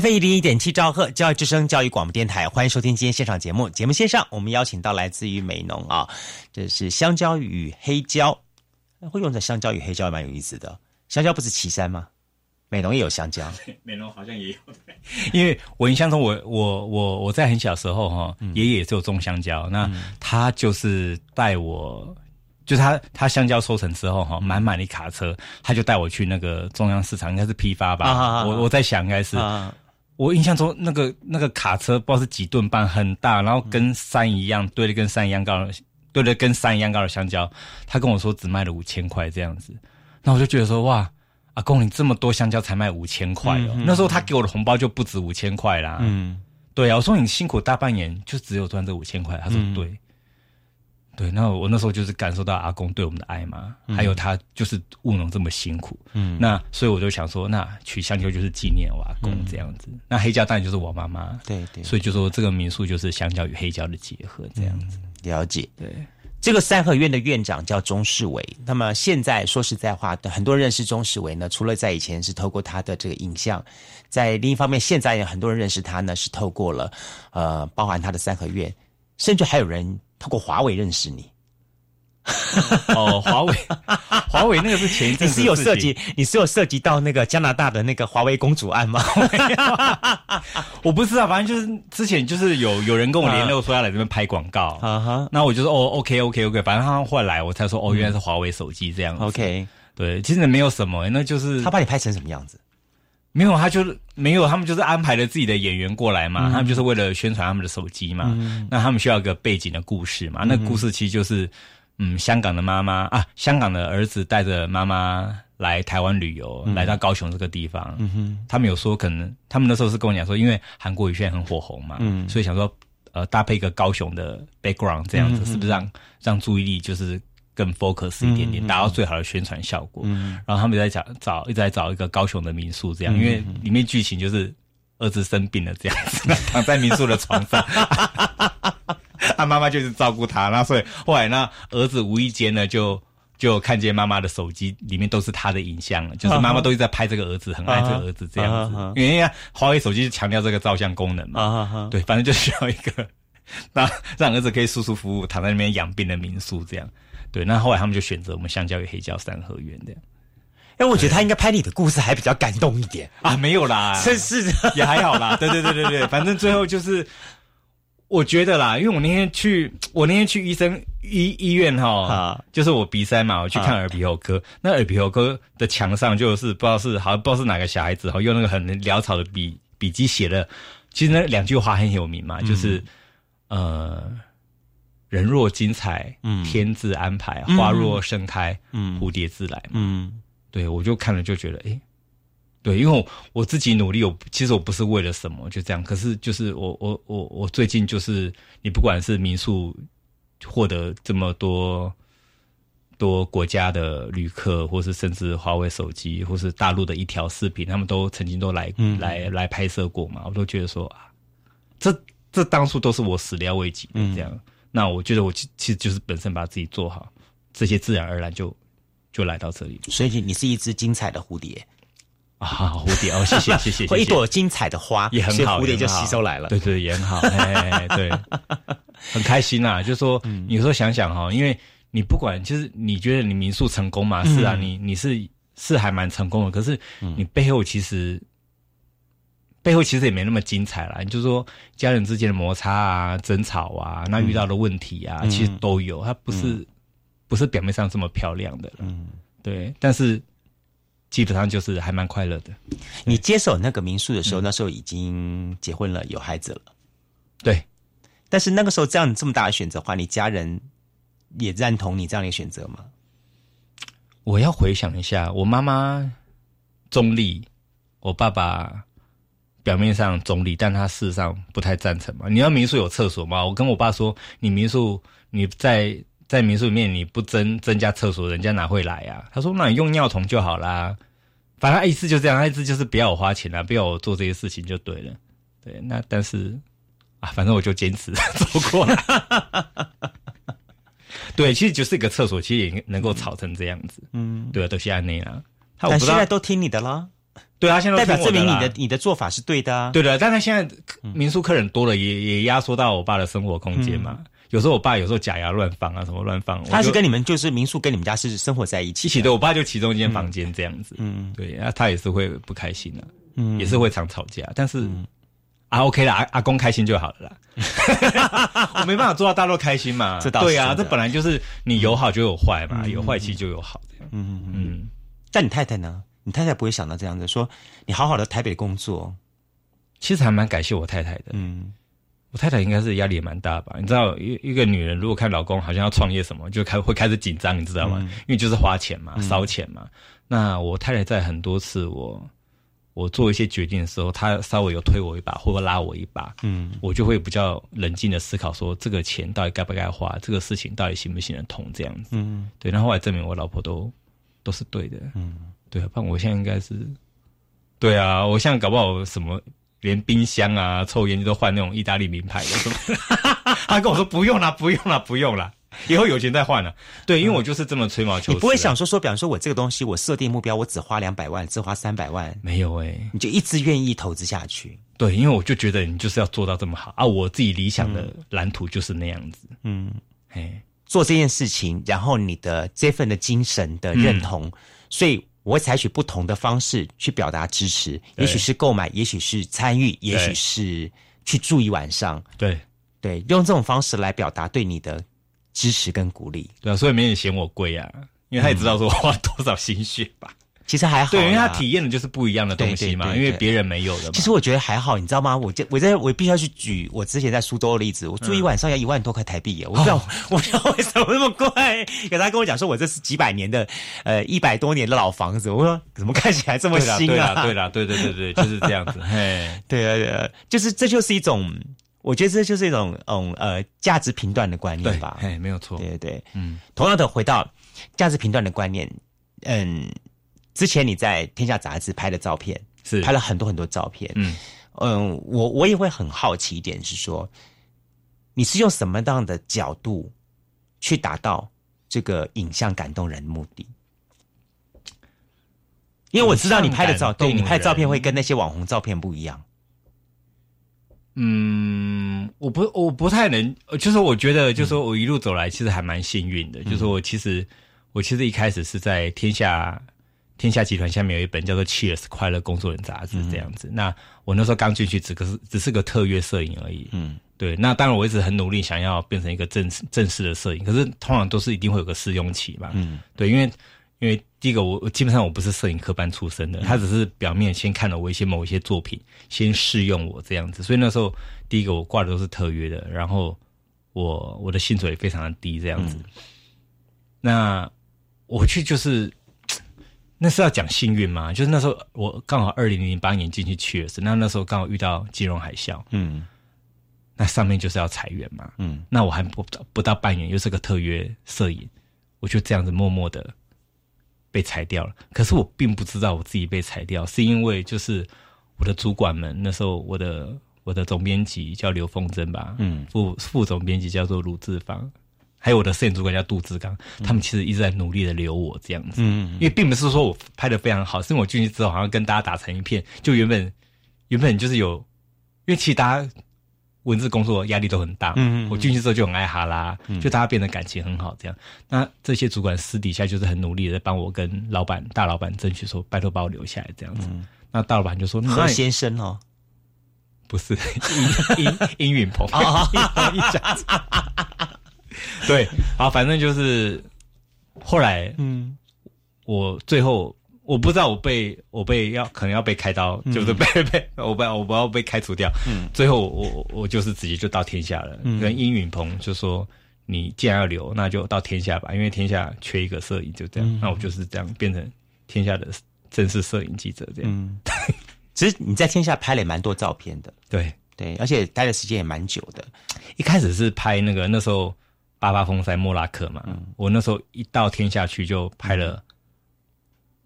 [0.00, 3.68] F 一零一点七兆赫教育之声教育广播电台，欢迎收听今天现场节目。
[3.68, 6.08] 节目线上，我们邀请到来自于美农啊，
[6.54, 8.34] 这是香蕉与黑椒，
[9.12, 10.78] 会用在香蕉与黑椒蛮有意思的。
[11.10, 12.08] 香蕉不是岐山吗？
[12.70, 13.52] 美农也有香蕉，
[13.84, 14.54] 美农好像也有。
[15.34, 19.86] 因为我印象中，我我我我在很小时候哈，爷爷也是有种香蕉，那
[20.18, 22.16] 他就是带我，
[22.64, 28.46] 就是他他香蕉收成之后哈，满满的卡车，他就带我去那个中央市场，应该是批发吧。
[28.46, 29.36] 我我在想，应该是。
[30.20, 35.72] 我印象中那个那个卡车不知道是几吨半，很大，然后跟山一样堆的，跟山一样高的，
[36.12, 37.50] 堆的跟山一样高的香蕉，
[37.86, 39.72] 他跟我说只卖了五千块这样子，
[40.22, 41.10] 那我就觉得说哇，
[41.54, 46.38] 阿公你这么多香蕉才卖五千块哦，那时候他给我的红包就不止五千块啦，嗯，
[46.74, 49.98] 对啊，我说你辛苦大半年就只有赚这五千块，他说对。
[51.20, 65.68] 对，那我那时候就是感受到阿公对我们的爱嘛，还有他就是务农这么辛苦，嗯，那所以我就想说，那取香蕉就是纪念我阿公这样子，那黑椒当然就是我妈妈，对对，所以就说这个民宿就是香蕉与黑椒的结合这样子，了解。
[65.76, 65.94] 对，
[66.40, 73.62] 这个三合院的院长叫钟世伟，那么现在说实在话，很多人认识钟世伟呢，除了在以前是透过他的这个影像，
[74.08, 76.90] 在另一方面，现在有很多人认识他呢，是透过了
[77.32, 78.74] 呃，包含他的三合院，
[79.18, 80.00] 甚至还有人。
[80.20, 81.28] 透过华为认识你，
[82.94, 83.54] 哦，华为，
[84.28, 89.02] 华为那个是前一阵子，你是有涉及，你是有涉及到那个加拿大的那个华为公主案吗？
[90.84, 95.00] 我不知道，反正就是之前就是有有人跟我联络说要来这边拍广告，啊。
[95.00, 102.60] 哈，那我就说哦，OK OK OK，反正他后来来我才说哦，原来是华为手机这样，OK，对，其实没有什么，那就是他把你拍成什么样子？
[103.32, 108.36] 没有，他就是没有，他们就是安排了自己的演员过来嘛，他们就是为了宣传他们的手机嘛。
[108.68, 110.42] 那他们需要一个背景的故事嘛？
[110.44, 111.48] 那故事其实就是，
[111.98, 117.96] 嗯，香港的妈妈啊，香港的儿子带着妈妈来台湾旅游，来到高雄这个地方。
[118.48, 122.72] 他们有说可能，他们那时候是跟我讲说，因为韩国语现在很火红嘛，嗯，所以想说，
[123.12, 125.88] 呃，搭配一个高雄的 background 这样子，是不是让
[126.20, 127.20] 让注意力就是。
[127.64, 130.04] 更 focus 一点点，达到最好的宣传效果。
[130.46, 134.52] 然后他们在找找一直在找一个高雄的民宿，这样，因为里面剧情就是
[134.98, 137.62] 儿子生病了这样子， 躺在民宿的床上，
[139.36, 143.00] 他妈妈就是照顾他，那所以后来那儿子无意间呢就。
[143.40, 148.76] 就看见妈妈的手机里面都是他的影像，就是妈妈都一直在拍这个儿子，很爱这个儿子这样子。
[149.00, 153.08] 因为华为手机强调这个照相功能嘛，对，反正就需要一个
[153.72, 156.86] 让让儿子可以舒舒服服躺在那边养病的民宿这样。
[157.32, 160.00] 对，那后来他们就选择我们相交与黑胶三合院这样。
[160.78, 165.36] 哎，我觉得他应该拍你的故事还比较感动一点 啊，没有啦， 真是也还好啦。
[165.36, 167.06] 对对对对对，反正最后就是。
[168.08, 174.42] 我觉得啦，因为我那天去，我那天去医生医医院哈，就是我鼻塞嘛，我去看耳鼻喉科。
[174.60, 180.48] 那耳鼻喉科的墙上就是不知道是好像不知道是哪个小孩子哈，用那个很潦草的笔笔记写的，
[180.92, 182.82] 其实那两句话很有名嘛，就是
[183.46, 184.10] 呃，
[185.10, 189.62] 人若精彩，天自安排；花若盛开，蝴蝶自来。
[189.72, 191.78] 嗯，对我就看了就觉得，哎。
[192.62, 195.82] 对，因为我我自己努力，我其实我不是为了什么，就这样。
[195.82, 199.74] 可是就是我我我我最近就是你不管是民宿
[200.44, 201.90] 获得这么多
[202.98, 211.10] 多国家的旅客，或是甚至华为手机，或是大陆的一条视频，他们都曾经都来来来拍摄过嘛，我都觉得说啊，
[211.78, 211.98] 这
[212.30, 214.38] 这当初都是我始料未及的这样。
[214.70, 217.10] 那我觉得我其其实就是本身把自己做好，
[217.52, 218.54] 这些自然而然就
[219.12, 219.80] 就来到这里。
[219.88, 221.66] 所以你是一只精彩的蝴蝶。
[222.38, 228.10] 啊，蝴蝶哦，谢谢谢谢， 一朵精彩的花也很好，蝴蝶就吸收来了，对对，也很好，哎，对，
[229.12, 229.82] 很开心呐。
[229.82, 231.54] 就说有时候想想哈，因为
[231.90, 235.22] 你不管就是你觉得你民宿成功嘛，是啊，你你是
[235.58, 236.80] 是还蛮成功的，可是
[237.14, 238.18] 你背后其实
[239.62, 241.02] 背后其实也没那么精彩了。
[241.02, 241.46] 你就说
[241.76, 246.66] 家人之间的摩擦啊、争吵啊，那遇到的问题啊，其实都有，它不是
[247.28, 249.08] 不是表面上这么漂亮的，嗯，
[249.42, 250.20] 对，但是。
[251.10, 252.54] 基本上就是还蛮快乐的。
[253.04, 256.62] 你接手那个民宿的时候，那时候已经结婚了，有孩子了。
[257.42, 257.66] 对，
[258.28, 260.60] 但是那个时候这样这么大的选择的话，你家人
[261.40, 262.84] 也赞同你这样的选择吗？
[264.22, 266.12] 我要回想一下，我妈妈
[266.90, 267.44] 中立，
[267.98, 268.84] 我爸爸
[269.62, 272.26] 表面上中立，但他事实上不太赞成嘛。
[272.28, 273.44] 你要民宿有厕所吗？
[273.44, 275.96] 我跟我爸说，你民宿你在。
[276.30, 279.28] 在民宿里面，你不增增加厕所，人家哪会来啊？
[279.32, 280.96] 他说：“那你用尿桶就好啦。”
[281.58, 285.12] 反正意思就这样，意思就是不要我花钱啊，不要我做这些事情就对了。
[285.64, 286.56] 对，那但是
[287.18, 288.94] 啊，反正我就坚持 走过来。
[291.34, 294.00] 对，其实就是一个厕所，其实也能够吵成这样子。
[294.12, 295.42] 嗯，对啊，都是安内啦。
[295.80, 297.08] 但现在都听你的啦。
[297.58, 299.90] 对啊，现在代表证明你的你的做法是对的啊。
[299.92, 300.76] 对的，但他现在
[301.12, 304.18] 民宿客人多了，也也压缩到我爸的生活空间嘛。
[304.48, 306.64] 有时候我爸有时候假牙乱放啊，什么乱放。
[306.64, 309.30] 他是跟你们就是民宿跟你们家是生活在一起，一起的。
[309.30, 310.96] 我爸就其中一间房间这样子。
[310.98, 313.04] 嗯，对，那他也是会不开心的，
[313.36, 314.50] 嗯，也是会常吵架。
[314.54, 314.88] 但是
[315.68, 318.72] 啊，OK 啦，阿阿公开心就好了啦。
[318.80, 324.06] 我没办法做到大家都开心嘛，这对啊，这本来就是你有好就有坏嘛，有坏其实就有好的。
[324.12, 324.42] 嗯。
[324.46, 324.88] 嗯嗯。
[325.30, 326.02] 但你太太呢？
[326.24, 327.48] 你太太不会想到这样子，说
[327.86, 329.14] 你好好的台北工作，
[329.98, 331.26] 其实还蛮感谢我太太的。
[331.32, 331.72] 嗯。
[332.32, 333.74] 我太太应该是压力也蛮大吧？
[333.80, 337.98] 你知道，一一个女人如果看老公好像要创业什么，就开会开始紧张，你知道吗？
[338.28, 339.88] 因为就是花钱嘛，烧钱嘛。
[340.28, 342.24] 那我太太在很多次我
[342.94, 352.10] 我做一些决定的时候，她稍微有推我一把，或者拉我一把，嗯，我就会比较冷静的思考，说这个钱到底该不该花，这个事情到底行不行得通，这样子。
[352.12, 352.70] 嗯，对。
[352.70, 353.92] 然后后来证明我老婆都
[354.44, 354.98] 都是对的。
[355.16, 355.34] 嗯，
[355.70, 356.74] 对啊，不然我现在应该是，
[357.78, 359.40] 对啊，我现在搞不好什么。
[359.80, 362.94] 连冰箱啊、抽烟机都换那种意大利名牌的，
[363.66, 365.50] 他跟我说不用了，不用了，不用了，
[365.88, 366.74] 以后有钱再换了。
[367.06, 368.32] 对，因为我就是这么吹毛求疵。
[368.34, 374.78] 你不会想说说，比方说我这个东西，我设定目标，我只花两百万，只花三百万，没有哎，你就一直愿意投资下去。
[374.98, 379.48] 对，因为我就觉得你就是要做到这么好啊，我自己理想的蓝图就是那样子。
[379.64, 379.90] 嗯，
[380.28, 384.52] 哎，做这件事情，然后你的这份的精神的认同，
[384.90, 385.24] 所以。
[385.42, 390.90] 我会采取不同的方式去表达支持，也许是购买，也许是参与，也许是
[391.24, 392.22] 去住一晚上。
[392.36, 392.60] 对
[393.00, 395.02] 对，用这种方式来表达对你的
[395.52, 396.50] 支持跟鼓励。
[396.60, 397.90] 对啊，所以没人嫌我贵啊，
[398.28, 400.34] 因为他也知道说我花多少心血吧。
[400.70, 404.10] 其实还好，对，因为他体验的就是不一样的东西嘛，因为别人没有的嘛。
[404.12, 405.36] 其实我觉得还好，你知道吗？
[405.36, 410.00] 我我我在我必须要去举我之前在苏州的例子，我住一晚上要一万多块台币耶，我不知道
[410.30, 411.48] 我不知道为什么那么贵。
[412.08, 413.66] 可他跟我讲说，我这是几百年的
[414.04, 417.42] 呃一百多年的老房子，我说怎么看起来这么新啊？
[417.42, 419.00] 对啦，对对对对，就是这样子。
[419.00, 421.52] 嘿，对啊对啊，就是这就是一种，
[422.02, 425.18] 我觉得这就是一种嗯呃价值评断的观念吧。
[425.20, 425.76] 哎，没有错。
[425.78, 427.44] 对对对，嗯，同样的回到
[427.96, 428.88] 价值评断的观念，
[429.42, 429.90] 嗯，
[430.60, 433.00] 之前你在天下杂志拍的照片是。
[433.00, 434.36] 拍了很多很多照片，嗯。
[434.74, 437.26] 嗯，我我也会很好奇一点是说，
[438.34, 440.12] 你是用什么样的角度
[440.78, 441.50] 去达到
[441.88, 443.66] 这个影像感动人的目的？
[446.10, 449.42] 因为我知道你拍的照，对你拍的照片会跟那些网红照片不一样。
[451.14, 457.46] 嗯，我不我不太能，呃就是我觉得，就是说我一路走来其实还蛮幸运的，就是我其实
[457.92, 459.82] 我其实一开始是在天下
[460.40, 463.68] 天下集团下面有一本叫做《Cheers 快乐工作人》杂志这样子。
[463.70, 466.88] 那我那时候刚进去，只可是只是个特约摄影而已。
[466.92, 467.54] 嗯，对。
[467.56, 472.70] 那当然我一直很努力，想要变成一个正式正式的摄影，可是通常都是一定会有个试用期嘛。
[472.72, 473.52] 嗯，对，因为
[473.98, 481.14] 因为第一个我我基本上我不是摄影科班出身的，他只是表面先看了我一些某一些作品，先试用我这样子，所以那时候
[481.50, 483.38] 第一个我挂的都是特约的，然后
[483.92, 485.98] 我我的薪水也非常的低这样子。
[487.20, 487.70] 那
[488.26, 489.12] 我去就是
[490.22, 491.32] 那是要讲幸运吗？
[491.32, 496.26] 就是那时候我刚好二零零八年进去去的是，那那时候刚好遇到金融海啸，嗯
[497.16, 501.66] 那上面就是要裁员嘛，嗯那我还不到不到半年，又是个特约摄影，
[502.18, 503.32] 我就这样子默默的
[504.30, 504.94] 被裁掉了。
[505.14, 508.06] 可是我并不知道我自己被裁掉，是因为就是
[508.58, 514.92] 我的主管们那时候我的我的总编辑叫刘凤珍吧，嗯副副总编辑叫做卢志芳，
[515.42, 523.50] 还有我的摄影主管叫杜志刚，他们其实一直在努力的留我这样子，嗯因为并不是说我拍的非常好，是因为我进去之后好像跟大家打成一片，就原本
[524.08, 524.76] 原本就是有，
[525.46, 526.08] 因为其实大家
[526.82, 530.00] 文字工作压力都很大，嗯嗯嗯我进去之后就很爱哈拉，嗯。
[530.00, 531.36] 就大家变得感情很好这样。
[531.68, 537.08] 那这些主管私底下就是很努力的帮我跟老板大老板争取说，拜托把我留下来这样子。
[537.50, 539.18] 那大老板就说，何先生哦，
[540.26, 540.54] 不是
[541.36, 542.26] 殷殷殷允鹏
[545.26, 545.46] 对，
[545.78, 546.82] 好，反正就是
[547.62, 548.56] 后来，嗯，
[549.24, 559.46] 我最后我不知道我被我被要可能要被开刀，嗯就是被被我被我不要被开除掉，嗯最后我我我就是直接就到天下了，嗯跟殷允鹏就说。
[559.86, 563.48] 你既然要留，那就到天下吧，因为天下缺一个摄影，就这样。
[563.48, 564.64] 嗯那我就是这样变成
[565.08, 565.48] 天下的
[565.90, 567.10] 正式摄影记者，这样。
[567.12, 567.40] 嗯，
[568.14, 572.46] 其实你在天下拍了也蛮多照片的，对对，而且待的时间也蛮久的。
[572.98, 574.54] 一开始是拍那个那时候
[575.00, 576.46] 八八风灾莫拉克嘛，嗯。
[576.56, 578.80] 我那时候一到天下去就拍了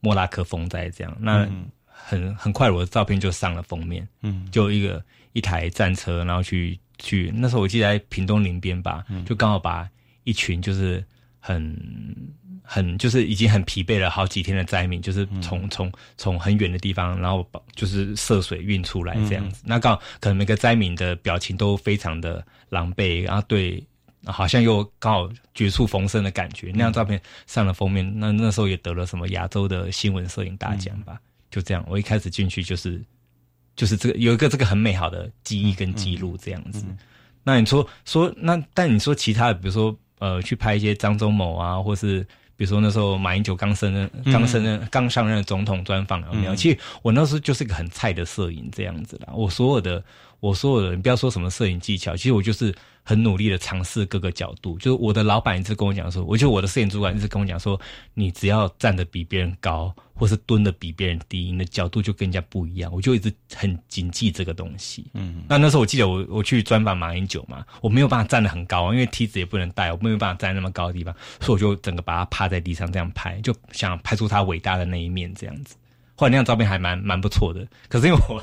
[0.00, 1.66] 莫拉克风灾，这样，那嗯。
[1.86, 4.48] 很很快我的照片就上了封面，嗯。
[4.50, 9.24] 就一个一台战车，然后去去那时候我记得在屏东林边吧，嗯。
[9.24, 9.88] 就刚好把
[10.22, 11.04] 一群就是
[11.40, 11.76] 很
[12.62, 15.42] 很就是已经很疲惫了好几天的灾民，就是嗯。
[15.42, 19.62] 从从从很远的地方，然后把就是涉水运出来这样子。
[19.64, 19.66] 嗯。
[19.70, 23.84] 那刚好可能每个灾民的表情都非常的狼狈，然后对。
[24.26, 31.20] 好像又刚好绝处逢生的感觉，那张照片上了封面，那那时候也得了什么亚洲的新闻摄影大奖吧？
[31.50, 33.00] 就这样，我一开始进去就是
[33.76, 36.84] 就是这个有一个这个很美好的记忆跟记录这样子。
[37.42, 46.54] 那你说说那，但你说其他的，比如说呃，去拍一些张忠谋啊，或是比如说那时候马英九刚升任、嗯刚升任、刚上任的总统专访有没有？
[46.54, 49.32] 嗯其实我那时候就是一个很菜的摄影这样子啦。
[49.34, 50.02] 我所有的
[50.44, 54.76] 我所有的，你不要说什么摄影技巧，其实我就是很努力的尝试各个角度。
[54.76, 57.80] 就是我的老板一直跟我讲说，我觉得我的摄影主管一直跟我讲说，
[58.12, 62.92] 你只要站得比别人高，或是蹲得比别人低，你的角度就跟人家不一样。
[62.92, 65.06] 我就一直很谨记这个东西。
[65.14, 75.74] 嗯，那那时候我记得我我去专访马英九嘛，我没有办法站得很高，因为梯子也不能带，我没有办法站那么高的地方，所以我就整个把他趴在地上这样拍，就想拍出他伟大的那一面这样子。
[76.16, 78.42] 后来那张照片还蛮蛮不错的，可是因为我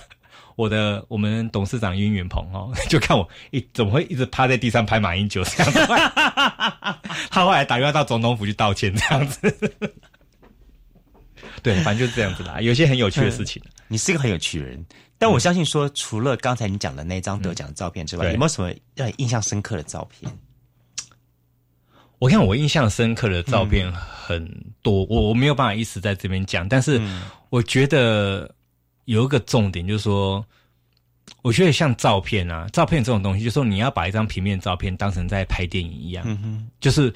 [0.55, 5.79] 我的我们董事长殷云鹏哦， 就看我一怎么会一直趴在地上拍马英九这样子，
[7.29, 9.69] 他后来打电话到总统府去道歉这样子。
[11.63, 13.61] 对，反正就是这样子啦，有些很有趣的事情。
[13.87, 14.85] 你是一个很有趣的人，
[15.17, 20.31] 但我相信说，除了刚才你讲的那张得奖的照片之外，对有没有什么让你印象深刻的照片？
[22.19, 24.47] 我看我印象深刻的照片很
[24.81, 27.01] 多，我我没有办法一时在这边讲，但是
[27.49, 28.49] 我觉得
[29.11, 30.43] 有一个重点就是说，
[31.41, 37.13] 我觉得像照片啊，照片这种东西，就是说你要把一张平面照片当成在拍电影一样，嗯哼，就是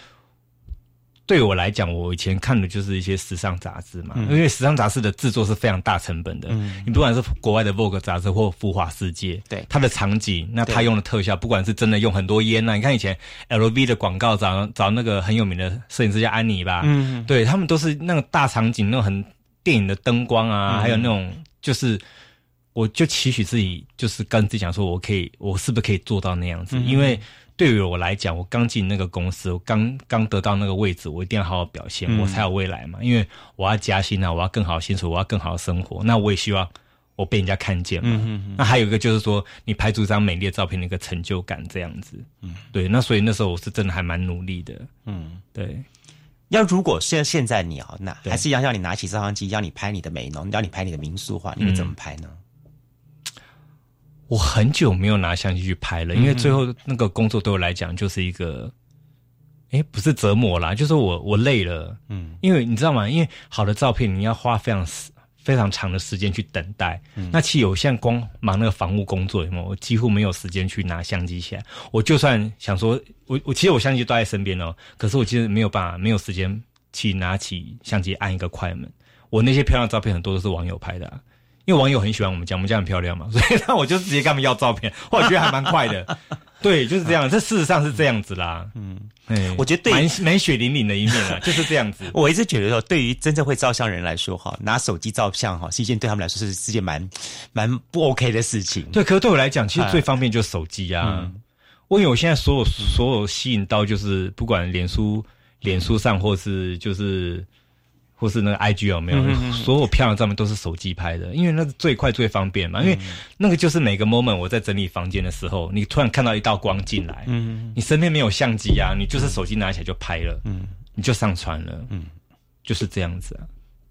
[1.25, 4.29] 对我来讲，我以前看的就是一些时尚杂志嘛，嗯。
[4.29, 6.49] 因为时尚杂志的制作是非常大成本的。
[6.51, 6.83] 嗯。
[6.85, 9.65] 你不管是国外的 Vogue 杂志或浮华世界，对。
[9.67, 13.17] 它的场景，那它用的特效，不管是真的用很多烟呐、你看以前
[13.49, 17.23] LV 的广告找找那个很有名的摄影师叫安妮吧，嗯。
[17.25, 19.25] 对他们都是那种大场景，那种很
[19.63, 20.81] 电影的灯光啊，嗯。
[20.81, 21.33] 还有那种
[21.65, 21.99] 就是
[22.73, 26.79] 我就期许自己，就是跟自己讲说，我可以，我是不是可以做到那样子？
[26.79, 27.19] 因为
[27.57, 32.99] 对于我来讲，我刚进那个公司，我刚刚得到那个位置，我一定要好好表现，我才有未来嘛。
[33.01, 36.03] 因为我要加薪啊，我要更好薪水，我要更好的生活。
[36.03, 36.69] 那我也希望
[37.15, 38.39] 我被人家看见嘛。
[38.55, 42.23] 那还有一个就是说，你拍出一张美丽的照片，那个成就感这样子。
[42.41, 42.87] 嗯，对。
[42.87, 44.79] 那所以那时候我是真的还蛮努力的。
[45.05, 45.81] 嗯，对。
[46.49, 52.29] 要如果现现在你啊，那还是要让你拿起照相机，要你拍你的美容，要你拍你的民宿话，你会怎么拍呢？
[54.27, 58.71] 我很久没有拿相机去拍了，因为最后那个工作对我来讲就是一个，
[59.71, 63.07] 哎，不是折磨啦，就是我我累了，嗯，因为你知道吗？
[63.09, 64.85] 因为好的照片你要花非常
[65.45, 66.99] 非常长的时间去等待，
[67.31, 71.63] 那其实有现在光忙那个防务工作，我几乎没有时间去拿相机起来。
[71.91, 78.91] 我就算想说，我我其实我相机都在身边哦，可是我其实没有办法，没有时间去拿起相机按一个快门。
[79.29, 81.21] 我那些漂亮照片很多都是网友拍的。
[81.65, 86.17] 因为网友很喜欢我们家，我们家很漂亮嘛，所以那我就直接跟他们要照片，我觉得还蛮快的。
[86.61, 88.65] 对，就是这样，这事实上是这样子啦。
[88.75, 88.97] 嗯，
[89.57, 92.05] 我觉得对蛮蛮血淋淋的一面啊，就是这样子。
[92.13, 97.07] 我一直觉得说，对于真正会照相人来说，哈，拿手机照相哈，是一件对他们来说是是件蛮
[97.51, 98.83] 蛮不 OK 的事情。
[98.91, 101.29] 对，可是对我来讲，其实最方便就是手机啊。
[101.87, 105.23] 我因为我现在所有所有吸引到，就是不管脸书、
[105.61, 107.43] 脸书上，或是就是。
[108.17, 109.51] 或是那个 I G 有没有？
[109.51, 112.81] 所有漂亮照片都是手机拍的，因为那个最快最方便嘛。
[112.81, 112.97] 因为
[113.37, 122.05] 那个就是每个 moment 我在整理房间的时候，你突然看到一道光进来，嗯，你身边没有相机啊，你就是手机拿起来就拍了，嗯，你就上传了，嗯，
[122.63, 123.43] 就是这样子啊。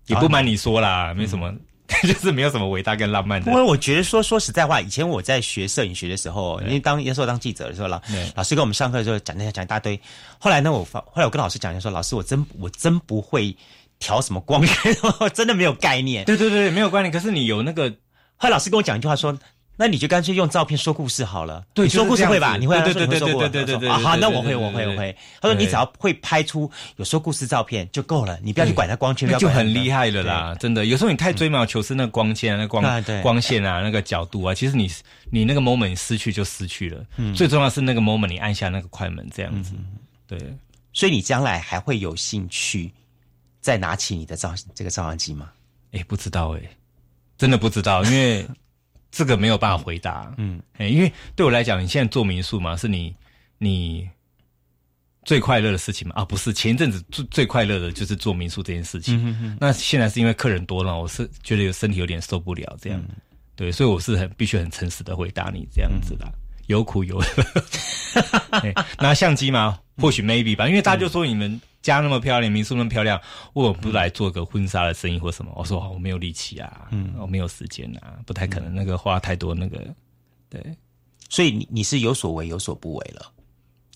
[0.07, 1.55] 也不瞒你说啦，没什么，
[2.03, 3.51] 就是没有什么伟大跟浪漫的。
[3.53, 8.01] 因为我觉得说说实在话，以前我在学摄影学的时候，因为当那时候当记者的时候，老
[8.35, 10.01] 老师跟我们上课的时候讲那些讲一大堆。
[10.39, 13.55] 后来呢，我发后来我跟老师讲，就说老师，我真我真不会。
[13.99, 14.71] 调什么光源？
[15.35, 16.25] 真的没有概念。
[16.25, 17.13] 对对对，没有概念。
[17.13, 17.89] 可是你有那个，
[18.37, 19.37] 后来老师跟我讲一句话说
[19.77, 22.57] ：“那你就干脆用照片说故事好了。”对，说故事会吧？
[22.57, 22.81] 你会？
[22.83, 23.89] 对对对对对对对对。
[23.89, 25.17] 好，那我会，我会，我会。
[25.41, 30.55] 他说：“你只要会拍出有说故事照片就够了，你不要去管它光圈，就很厉害了啦！
[30.61, 32.83] 真的，有时候你太追毛求疵，那光线、那光
[33.23, 34.91] 光线啊，那个角度啊，其实你
[35.31, 37.05] 你那个 moment 失去就失去了。
[37.17, 39.73] 嗯，最重要是那个 moment 你按下那个快门这样子。
[40.27, 40.39] 对，
[40.93, 42.93] 所以你将来还会有兴趣。
[43.65, 45.51] 再拿起你的照这个照相机吗？
[45.93, 46.61] 哎，不知道哎，
[47.39, 48.47] 真的不知道，因为
[49.11, 50.31] 这个没有办法回答。
[50.37, 53.17] 嗯，哎，因为对我来讲，你现在做民宿嘛，是你
[53.57, 54.07] 你
[55.25, 56.15] 最快乐的事情嘛？
[56.15, 59.57] 啊，不是，前一阵子最最快乐的就是做民宿这件事情。
[59.59, 63.03] 那现在是因为客人多了，我是觉得有身体有点受不了，这样。
[63.57, 66.31] 对，所以我是很必须很诚实的回答你这样子的，
[66.67, 68.75] 有苦有乐。
[69.01, 69.81] 拿相机吗？
[69.97, 71.59] 或许 maybe 吧，因为大家就说你们。
[71.85, 73.21] 家那么漂亮，民宿那么漂亮，
[73.53, 75.53] 我不来做个婚纱的生意或什么？
[75.55, 79.79] 我说我没有力气啊，嗯，我没有时间啊，不太可能，那个花太多，那个
[80.49, 80.61] 对，
[81.29, 83.31] 所以你你是有所为有所不为了，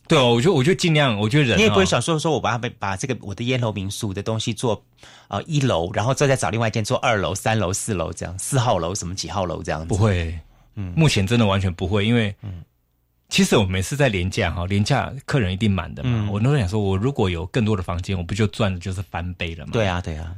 [0.07, 4.85] 对哦，我觉得我就尽量，我觉得人你也不会想说说我把它把这个我的烟楼民宿的东西做
[5.29, 10.39] 啊一楼，然后再再找另外一间做二楼、三楼、四楼这样，四号楼什么几号楼这样子，不会，
[10.75, 12.63] 嗯，目前真的完全不会，因为嗯。
[13.29, 16.31] 其实我每次在廉价哈，廉价客人一定满的嘛。
[16.31, 19.73] 我都想说，我如果有更多的房间，我不就赚的就是翻倍了吗？
[19.73, 20.35] 对啊，对啊，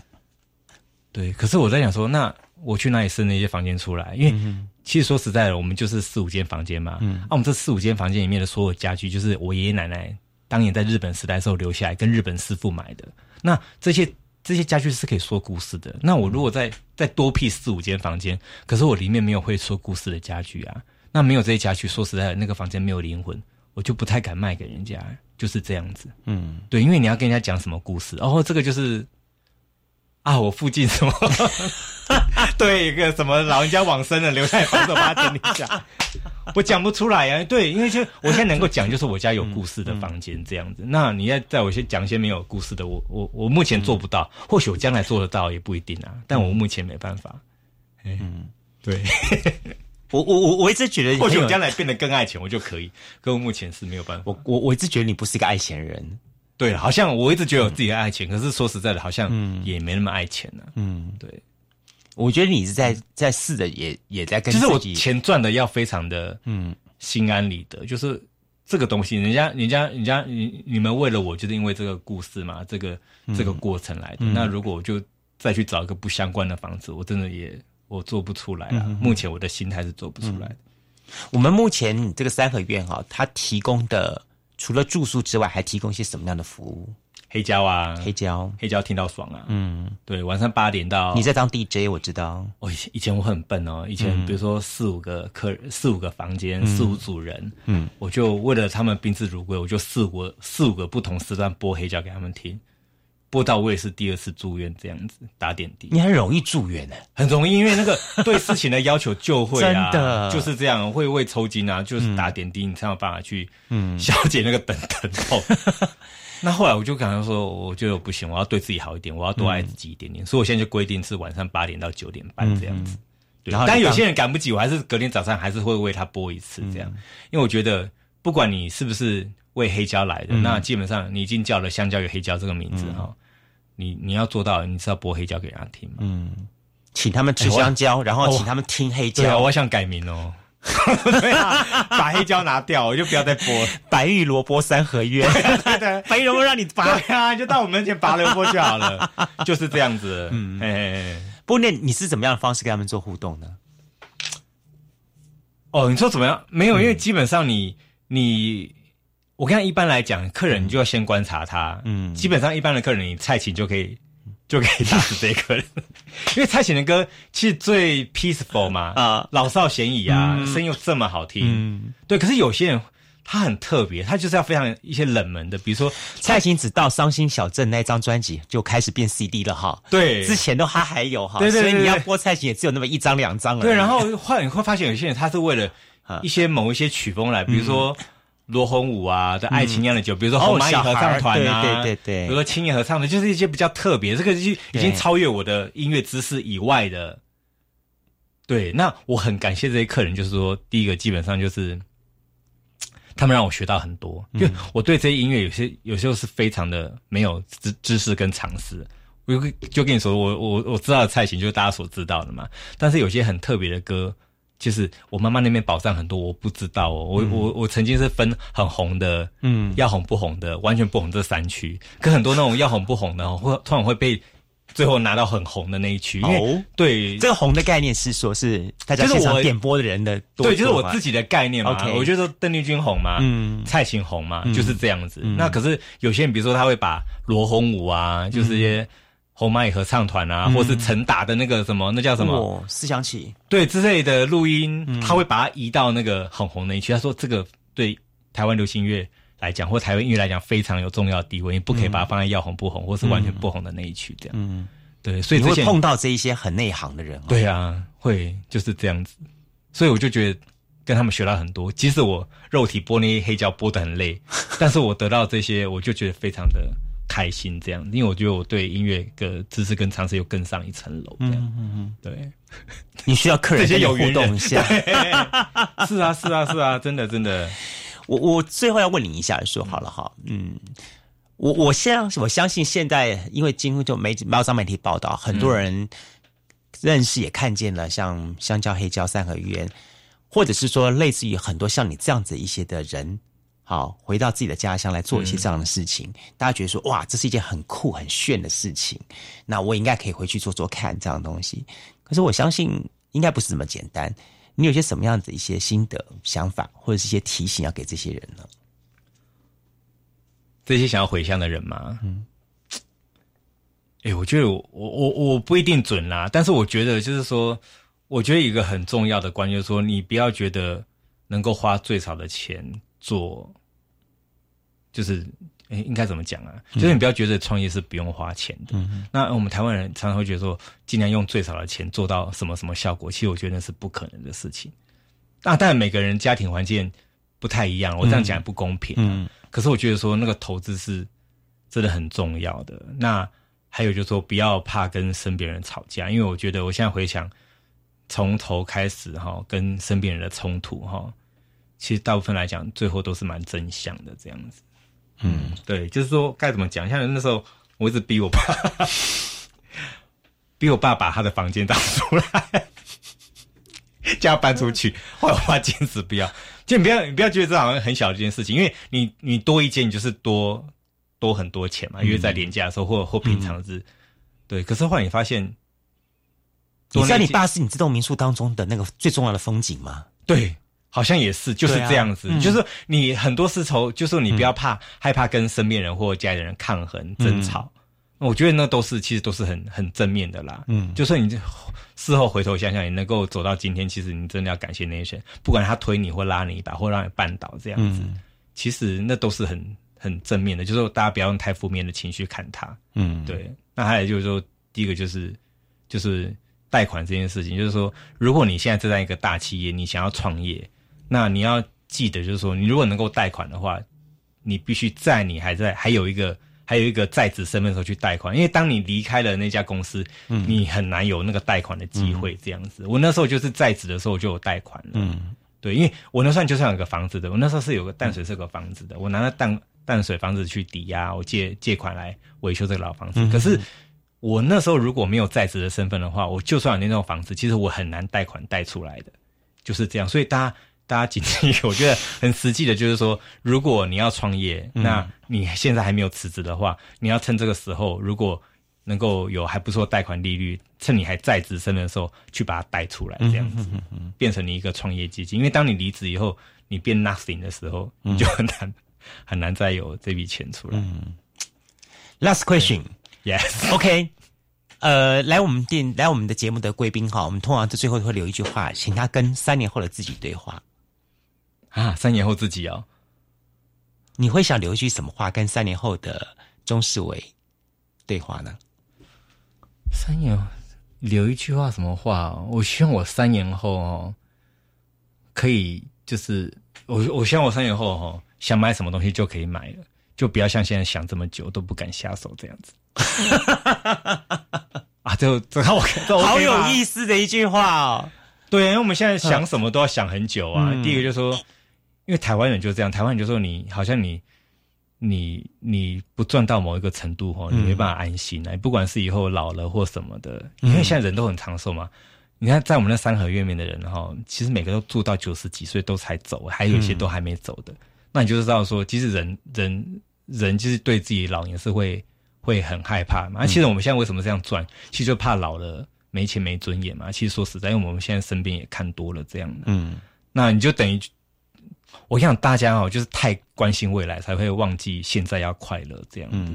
[1.13, 1.33] 对。
[1.33, 4.15] 可是我在想说，那我去哪里生那些房间出来？
[4.17, 6.99] 因为其实说实在的，我们就是四五间房间嘛。
[7.01, 7.21] 嗯。
[7.29, 10.13] 那我们这四五间房间里面的所有家具，就是我爷爷奶奶
[10.49, 13.07] 当年在日本时代时候留下来，跟日本师傅买的。
[13.41, 14.13] 那这些
[14.43, 15.95] 这些家具是可以说故事的。
[16.03, 18.37] 那我如果再再多辟四五间房间，
[18.67, 20.83] 可是我里面没有会说故事的家具啊。
[21.13, 23.41] 那没有这一家具，说实在，那个房间没有灵魂，
[23.75, 24.99] 我就不太敢卖给人家，
[25.37, 26.09] 就是这样子。
[26.25, 29.07] 嗯，对，因为你要跟人家讲什么故事，然后这个就是
[30.23, 31.13] 啊，我附近什么，
[32.59, 35.85] 对一个什么老人家往生了，留下来房子，把它整理一下，
[36.55, 37.43] 我讲不出来呀。
[37.45, 40.85] 对，因为就我现在能够讲，就是我家有故事的房间这样子。
[40.87, 46.15] 那你要在我先讲一些没有故事的，我我我目前做不到，或许我将来做得到也不一定啊。
[46.27, 47.35] 但我目前没办法。
[48.05, 48.47] 嗯，
[48.83, 49.03] 对。
[50.11, 52.91] 我我我我一直觉得，或许我将来变得更爱钱，我就可以。
[53.21, 54.25] 可我目前是没有办法。
[54.27, 56.19] 我我我一直觉得你不是一个爱钱人。
[56.57, 59.31] 对，好像我一直觉得我自己爱钱，可是说实在的，好像
[59.65, 60.65] 也没那么爱钱呢。
[60.75, 61.29] 嗯，对。
[62.17, 64.53] 我觉得你是在在试着，也也在跟。
[64.53, 68.21] 就是我钱赚的要非常的嗯心安理得，就是
[68.67, 72.99] 这个东西，人家人家人家你你们为了我，就是因为这个故事嘛，这个
[73.35, 74.27] 这个过程来的。
[74.27, 75.01] 那如果我就
[75.39, 77.59] 再去找一个不相关的房子，我真的也。
[77.91, 78.87] 我做不出来啊！
[79.01, 80.57] 目前我的心态是做不出来的。
[81.33, 84.25] 我们目前这个三合院哈，它提供的
[84.57, 86.89] 除了住宿之外，还提供一些什么样的服务？
[87.33, 89.45] 黑胶啊，黑胶，黑胶听到爽啊！
[89.49, 91.13] 嗯，对，晚上八点到。
[91.15, 92.47] 你在当 DJ，我知道。
[92.61, 102.59] 我以前以前我很笨哦，以前比如说四五个客，四五个房间，四五组人，嗯，我就为了他们宾至如归，我就四五四五个不同时段播黑胶给他们听，
[103.31, 105.89] 播到我也是第二次住院这样子打点滴。
[105.93, 113.99] 你很容易住院呢，很容易，因为那个 对事情的要求就会啊，就是这样，会胃抽筋啊，就是打点滴，你才有办法去嗯。
[113.99, 115.43] 消解那个等疼痛。
[116.43, 122.97] 那后来我就感觉说，我觉得不行，我要对自己好一点，我要多爱自己一点点，所以我现在就规定是晚上八点到九点半这样子。
[123.45, 126.91] 然后，但有些人赶不及，我还是隔天早上还是会为他播一次这样，
[127.31, 127.89] 因为我觉得
[128.23, 133.13] 不管你是不是为黑胶来的，那基本上你已经叫了香蕉与黑胶这个名字哈，
[133.77, 135.97] 你你要做到，你是要播黑胶给人家听嘛？
[136.01, 136.31] 嗯，
[136.95, 139.39] 请他们吃香蕉，然后请他们听黑胶。
[139.39, 140.33] 我想改名哦。
[141.05, 143.47] 对啊，把黑胶拿掉，我就不要再播
[143.89, 145.27] 白玉萝卜三合院。
[145.33, 149.11] 对对，白玉萝卜让你拔呀，就到我面前拔萝卜就好了，
[149.47, 150.29] 就是这样子。
[150.33, 153.47] 嗯，哎，不过那你是怎么样的方式跟他们做互动呢？
[155.71, 156.45] 哦，你说怎么样？
[156.51, 157.79] 没有，因为基本上你
[158.09, 158.75] 你，
[159.41, 161.81] 我看一般来讲，客人你就要先观察他。
[161.87, 163.97] 嗯，基本上一般的客人，你蔡琴就可以。
[164.47, 165.65] 就可以打死这个人，
[166.35, 172.19] 因为蔡琴的歌其实最 peaceful 嘛，啊，老少咸宜啊，声音又这么好听，嗯，对。
[172.19, 172.81] 可是有些人
[173.23, 183.73] 他很特别，他就是要非常一些冷门的，比如说蔡琴只到《伤心小镇》那张专辑就开始变 CD 了哈，对，之前都他还有哈，对对对，所以你要播蔡琴也只有那么一张两张了，对。
[183.73, 185.71] 然后后来你会发现有些人他是为了
[186.23, 187.97] 一些某一些曲风来，比如说。
[188.51, 197.19] 罗红武啊的爱情酿的酒，比如说红蚂蚁合唱团啊，对对对，比如说青年合唱团，就是一些比较特别，这个就已经超越我的音乐知识以外的。
[198.47, 201.79] 对，那我很感谢这些客人，就是说，第一个基本上就是
[203.15, 208.85] 他们让我学到很多，因为我对这些音乐有些有时候是非常的没有知知识跟常识。
[209.27, 209.35] 我
[209.71, 214.13] 就跟你说，我我我知道的菜型就是大家所知道的嘛，但是有些很特别的歌。
[214.61, 217.05] 就是我妈妈那边宝藏很多，我不知道哦。
[217.05, 221.81] 我我我曾经是分很红的，嗯，要红不红的，完全不红这三区。
[221.99, 224.23] 可很多那种要红不红的，会突然会被
[224.75, 226.21] 最后拿到很红的那一区。
[226.21, 231.75] 哦，对，这个红的概念是说是大家现场点播的人的，对，就是我自己的概念嘛。
[231.95, 235.23] 我觉得邓丽君红嘛，嗯，蔡琴红嘛，就是这样子。
[235.23, 238.87] 那可是有些人，比如说他会把罗红武啊，就是些。
[239.41, 242.63] 红蚂蚁合唱团啊，或是陈达的那个什么，那叫什么？
[242.69, 246.93] 思想起对之类的录音，他会把它移到那个很红那一区。
[246.93, 247.99] 他说这个对
[248.35, 254.37] 台湾流行乐来讲，或台湾音乐来讲非常有重要的地位，你不可以把它放在要红不红，或是完全不红的那一区这样。
[254.39, 254.69] 嗯，
[255.01, 257.19] 对，所以会碰到这一些很内行的人。
[257.27, 259.15] 对啊，会就是这样子。
[259.73, 260.39] 所以我就觉得
[260.85, 261.73] 跟他们学到很多。
[261.73, 264.21] 即使我肉体播那些黑胶播的很累，
[264.61, 266.71] 但是我得到这些，我就觉得非常的。
[267.11, 271.17] 开心这样，因为我觉得我对音乐的知识跟常识又更上一层楼。
[271.19, 272.31] 这样，嗯嗯，对，
[273.05, 274.63] 你需要客人有互动一下。
[275.89, 277.51] 是啊，是啊，是啊，真的，真的。
[278.07, 280.57] 我我最后要问你一下，说好了哈，嗯，
[281.37, 285.89] 我我相我相信现在，因为今后就媒报章媒体报道，很多人
[286.81, 289.69] 认识也看见了，像香蕉、黑胶、三合院，
[290.29, 293.19] 或者是说类似于很多像你这样子一些的人。
[293.71, 299.01] 好，回到自己的家乡来做一些这样的事情，大家觉得说哇，这是一件很酷很炫的事情，
[299.47, 301.65] 那我应该可以回去做做看这样的东西。
[302.03, 304.13] 可是我相信应该不是这么简单。
[304.57, 308.45] 你有些什么样子一些心得想法，或者是一些提醒要给这些人呢？
[310.65, 311.97] 这些想要回乡的人吗？
[312.03, 312.27] 嗯，
[314.03, 317.57] 哎，我觉得我我我不一定准啦，但是我觉得就是说，
[318.09, 320.85] 我觉得一个很重要的关键就是说，你不要觉得
[321.29, 322.69] 能够花最少的钱
[322.99, 323.49] 做。
[324.93, 325.27] 就是，
[325.69, 326.55] 哎，应该怎么讲啊？
[326.73, 328.77] 就是你不要觉得创业是不用花钱的。
[329.13, 333.11] 那我们台湾人常常会觉得说，尽量用最少的钱做到什么什么效果。
[333.11, 334.71] 其实我觉得那是不可能的事情。
[335.43, 336.91] 那当然每个人家庭环境
[337.39, 338.95] 不太一样，我这样讲也不公平。
[338.99, 339.29] 嗯。
[339.51, 341.07] 可是我觉得说那个投资是
[341.69, 342.81] 真的很重要的。
[342.99, 343.29] 那
[343.69, 347.31] 还有就是说，不要怕跟身边人吵架，因为我觉得我现在回想，
[348.09, 351.13] 从头开始哈，跟身边人的冲突哈，
[351.79, 354.61] 其实大部分来讲，最后都是蛮真相的这样子。
[355.23, 356.89] 嗯，对，就是说该怎么讲？
[356.89, 357.45] 像那时候，
[357.77, 358.41] 我一直逼我爸，
[360.59, 362.69] 逼我爸把他的房间打出来，
[364.19, 364.95] 叫他搬出去。
[365.19, 366.31] 后来我爸坚持不要，
[366.65, 370.67] 就你不要，你不要觉得这好像很小的一件事情，因为你你多一间，你就是多
[371.19, 372.03] 多很多钱嘛。
[372.03, 373.83] 因为在廉价的时候，或或平常日，
[374.47, 374.63] 对。
[374.63, 375.55] 可是后来你发现，
[376.93, 380.07] 你知道你爸是你这栋民宿当中的那个最重要的风景吗？
[380.25, 380.57] 对。
[380.91, 387.71] 好像也是，就是这样子，就是你很多事从，就是你不要怕害怕跟身边人或家里人抗衡争吵，
[388.19, 390.65] 我觉得那都是其实都是很很正面的啦。
[390.67, 391.41] 嗯，就算你
[391.95, 398.03] 事后回头想想，你能够走到今天，其实你真的要感谢那些人，不管他推你或拉你一把，或让你绊倒这样子，
[398.55, 399.65] 其实那都是很
[399.97, 400.65] 很正面的。
[400.65, 402.77] 就是大家不要用太负面的情绪看他。
[402.95, 403.49] 嗯，对。
[403.77, 405.33] 那还有就是说，第一个就是
[405.89, 406.35] 就是
[406.69, 410.69] 贷款这件事情，就是说，如果你现在正在一个大企业，你想要创业。
[411.13, 413.81] 那你要记得，就是说，你如果能够贷款的话，
[414.45, 422.39] 你必须在你还在还有一个还有一个在职身份的时候去贷款，因为当你离开了那家公司，嗯，你很难有那个贷款的机会。
[422.41, 433.29] 这样子，我那时候就是在职的时候就有贷款了，嗯，对，因为我那算就算有个房子的，我那时候是有个淡水是个房子的，我拿了淡淡水房子去抵押，我借借款来维修这个老房子。
[433.33, 433.59] 可是
[434.21, 439.13] 我那时候如果没有在职的身份的话，我就算有那套房子，其实我很难贷款贷出来的，
[439.65, 440.09] 就是这样。
[440.09, 440.57] 所以大家。
[440.91, 448.43] 大家谨记， 我觉得很实际的，就是说，如果你要创业，那你现在还没有辞职的话，你要趁这个时候，如果
[448.83, 453.69] 能够有还不错贷款利率，趁你还在职身的时候，去把它贷出来，这样子，
[454.19, 455.39] 变成你一个创业基金。
[455.39, 456.37] 因为当你离职以后，
[456.67, 458.75] 你变 nothing 的时候，你就很难
[459.25, 460.83] 很难再有这笔钱出来。
[462.19, 464.11] Last question，Yes，OK。
[464.81, 470.61] 呃，来我们店来我们的节目的贵宾哈，我们通常在最后会留一句话，请他跟三年后的自己对话。
[471.71, 472.85] 啊，三年后自己哦，
[474.17, 476.27] 你会想留一句什么话跟三年后的
[476.65, 477.23] 钟世伟
[478.07, 478.57] 对话呢？
[479.93, 480.37] 三年
[480.99, 482.33] 留一句话什么话？
[482.49, 484.15] 我希望我三年后哦，
[485.33, 486.53] 可以就是
[486.87, 489.85] 我我希望我三年后哦，想买什么东西就可以买了，
[490.17, 492.73] 就不要像现在想这么久都不敢下手这样子。
[495.03, 498.11] 啊，就这我好有意思的一句话哦。
[498.51, 500.73] 对，因为我们现在想什么都要想很久啊。
[500.83, 501.39] 第一个就是说。
[502.11, 504.21] 因为台湾人就这样，台湾人就说你好像你
[504.99, 508.57] 你你不赚到某一个程度哈，你没办法安心啊。
[508.57, 511.89] 不管是以后老了或什么的，因为现在人都很长寿嘛。
[512.41, 517.73] 你看在我们那三合院面的人哈，其实每个都住到九十几岁都才走，还有一些都还没走的。
[518.11, 522.05] 那你就知道说，其实人人人就是对自己老年是会
[522.41, 523.47] 会很害怕嘛。
[523.47, 527.13] 其实我们现在为什么这样赚，其实就怕老了没钱没尊严嘛。
[527.13, 530.01] 其实说实在，因为我们现在身边也看多了这样的，嗯，
[530.33, 531.01] 那你就等于。
[532.09, 536.53] 我想大家哦，就是太关心未来，才会忘记现在要快乐这样子。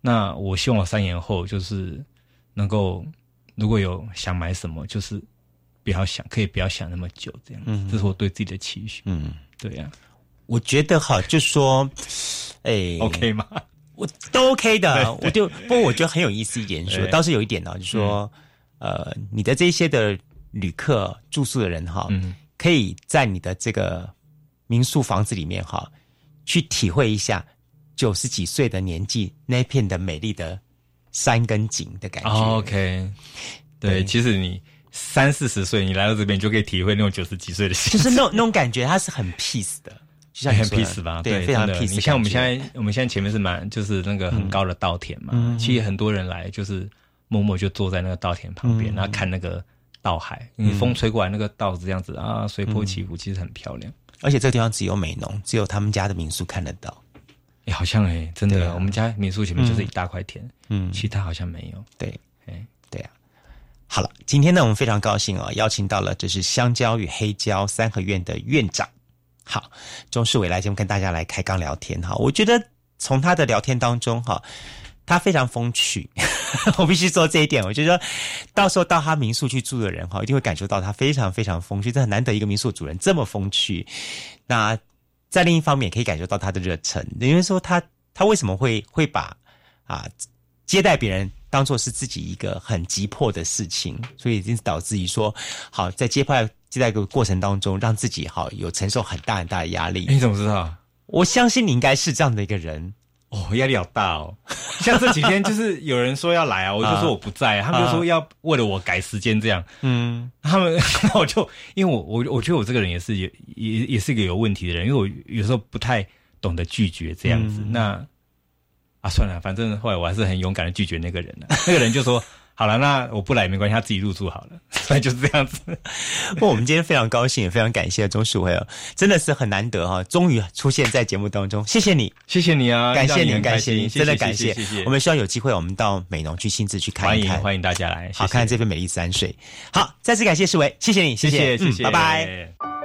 [0.00, 2.04] 那我希望我三年后就是
[2.52, 3.04] 能够，
[3.54, 5.22] 如果有想买什么，就是
[5.82, 7.62] 不要想，可以不要想那么久这样。
[7.64, 9.02] 嗯，这是我对自己的期许。
[9.06, 9.90] 嗯，对呀，
[10.44, 11.88] 我觉得哈，就说，
[12.62, 13.46] 哎，OK 吗？
[13.94, 15.12] 我都 OK 的。
[15.22, 18.30] 我就不过我觉得很有意思一点，说倒是有一点呢，就说，
[18.78, 20.18] 呃，你的这些的
[20.50, 22.08] 旅客住宿的人哈，
[22.58, 24.08] 可以在你的这个。
[24.70, 25.90] 民宿房子里面哈，
[26.46, 27.44] 去体会一下
[27.96, 30.56] 九十几岁的年纪那片的美丽的
[31.10, 32.30] 山跟景的感觉。
[32.30, 33.10] OK，
[33.80, 34.62] 对，其实你
[34.92, 39.90] 三四十岁，你来到这边就可以体会那种九十几岁的，就是那种那种感觉，它是很 peace 的，
[40.32, 41.20] 就像很 peace 吧？
[41.20, 41.92] 对，非常 peace。
[41.92, 46.88] 你像我们现在，我们现在前面是蛮就是那个很高的稻田嘛，其实很多人来就是
[47.26, 49.64] 默默就坐在那个稻田旁边，然后看那个
[50.00, 53.92] 稻海，你风吹过来，那个稻子这样子啊，随波起伏，其实很漂亮。
[54.22, 57.02] 而且这个地方只有美浓，只有他们家的民宿看得到。
[57.66, 61.84] 哎，好像哎，真的，我们家民宿前面就是一大块田，嗯，其他好像没有。
[61.98, 63.10] 对，哎，对啊。
[63.86, 68.88] 好了，今天呢，我们非常高兴啊，邀请到了这是香蕉与黑椒三合院的院长，
[69.44, 69.70] 好，
[70.10, 72.14] 钟世伟来节目跟大家来开刚聊天哈。
[72.16, 72.62] 我觉得
[72.98, 74.42] 从他的聊天当中哈。
[75.06, 76.08] 他非常风趣，
[76.78, 77.62] 我必须说这一点。
[77.64, 78.00] 我就说，
[78.54, 81.90] 到时候到他民宿去住的人哈，一定会感受到他非常非常风趣。
[81.92, 83.86] 这很难得一个民宿主人这么风趣。
[84.46, 84.78] 那
[85.28, 87.06] 在另一方面，可以感受到他的热忱。
[87.20, 87.82] 因为说他
[88.12, 89.36] 他为什么会会把
[89.84, 90.06] 啊
[90.66, 95.34] 接待别人当做是自己一个很急迫的事情，所以已经导致于说，
[95.70, 100.06] 好在接派接待个过程当中，让自己好有承受很大很大的压力。
[100.08, 100.72] 你怎么知道？
[101.06, 102.94] 我相信你应该是这样的一个人。
[103.30, 104.36] 哦，压力好大哦！
[104.80, 109.64] 像这几天就是有人说要来啊，我就说我不在，他们就说要为了我改时间这样。
[109.82, 116.06] 嗯，他们 那我就因为我我我觉得我这个人也是也也也是一个有问题的人，因为我有时候不太
[116.40, 117.62] 懂得拒绝这样子。
[117.66, 118.04] 那
[119.00, 121.46] 啊，算了，反正后来我还是很勇敢的拒绝那个人了。
[121.66, 122.22] 那个人就说。
[122.60, 125.60] 好了，那我不来也没关系，他自己入住好了， 所以就是这样子。
[126.36, 134.84] 不，我们今天非常高兴，也非常感谢钟世辉哦，真的是很难得哈，终于出现在节目当中，谢谢你，谢谢你啊，感谢你，感谢你，真的感谢，谢谢。
[134.84, 139.34] 我们希望有机会，我们到美农去亲自去看一看，欢迎大家来，好看这片美丽山水。
[139.72, 142.79] 好，再次感谢世伟，谢谢你，谢谢，谢谢，拜拜。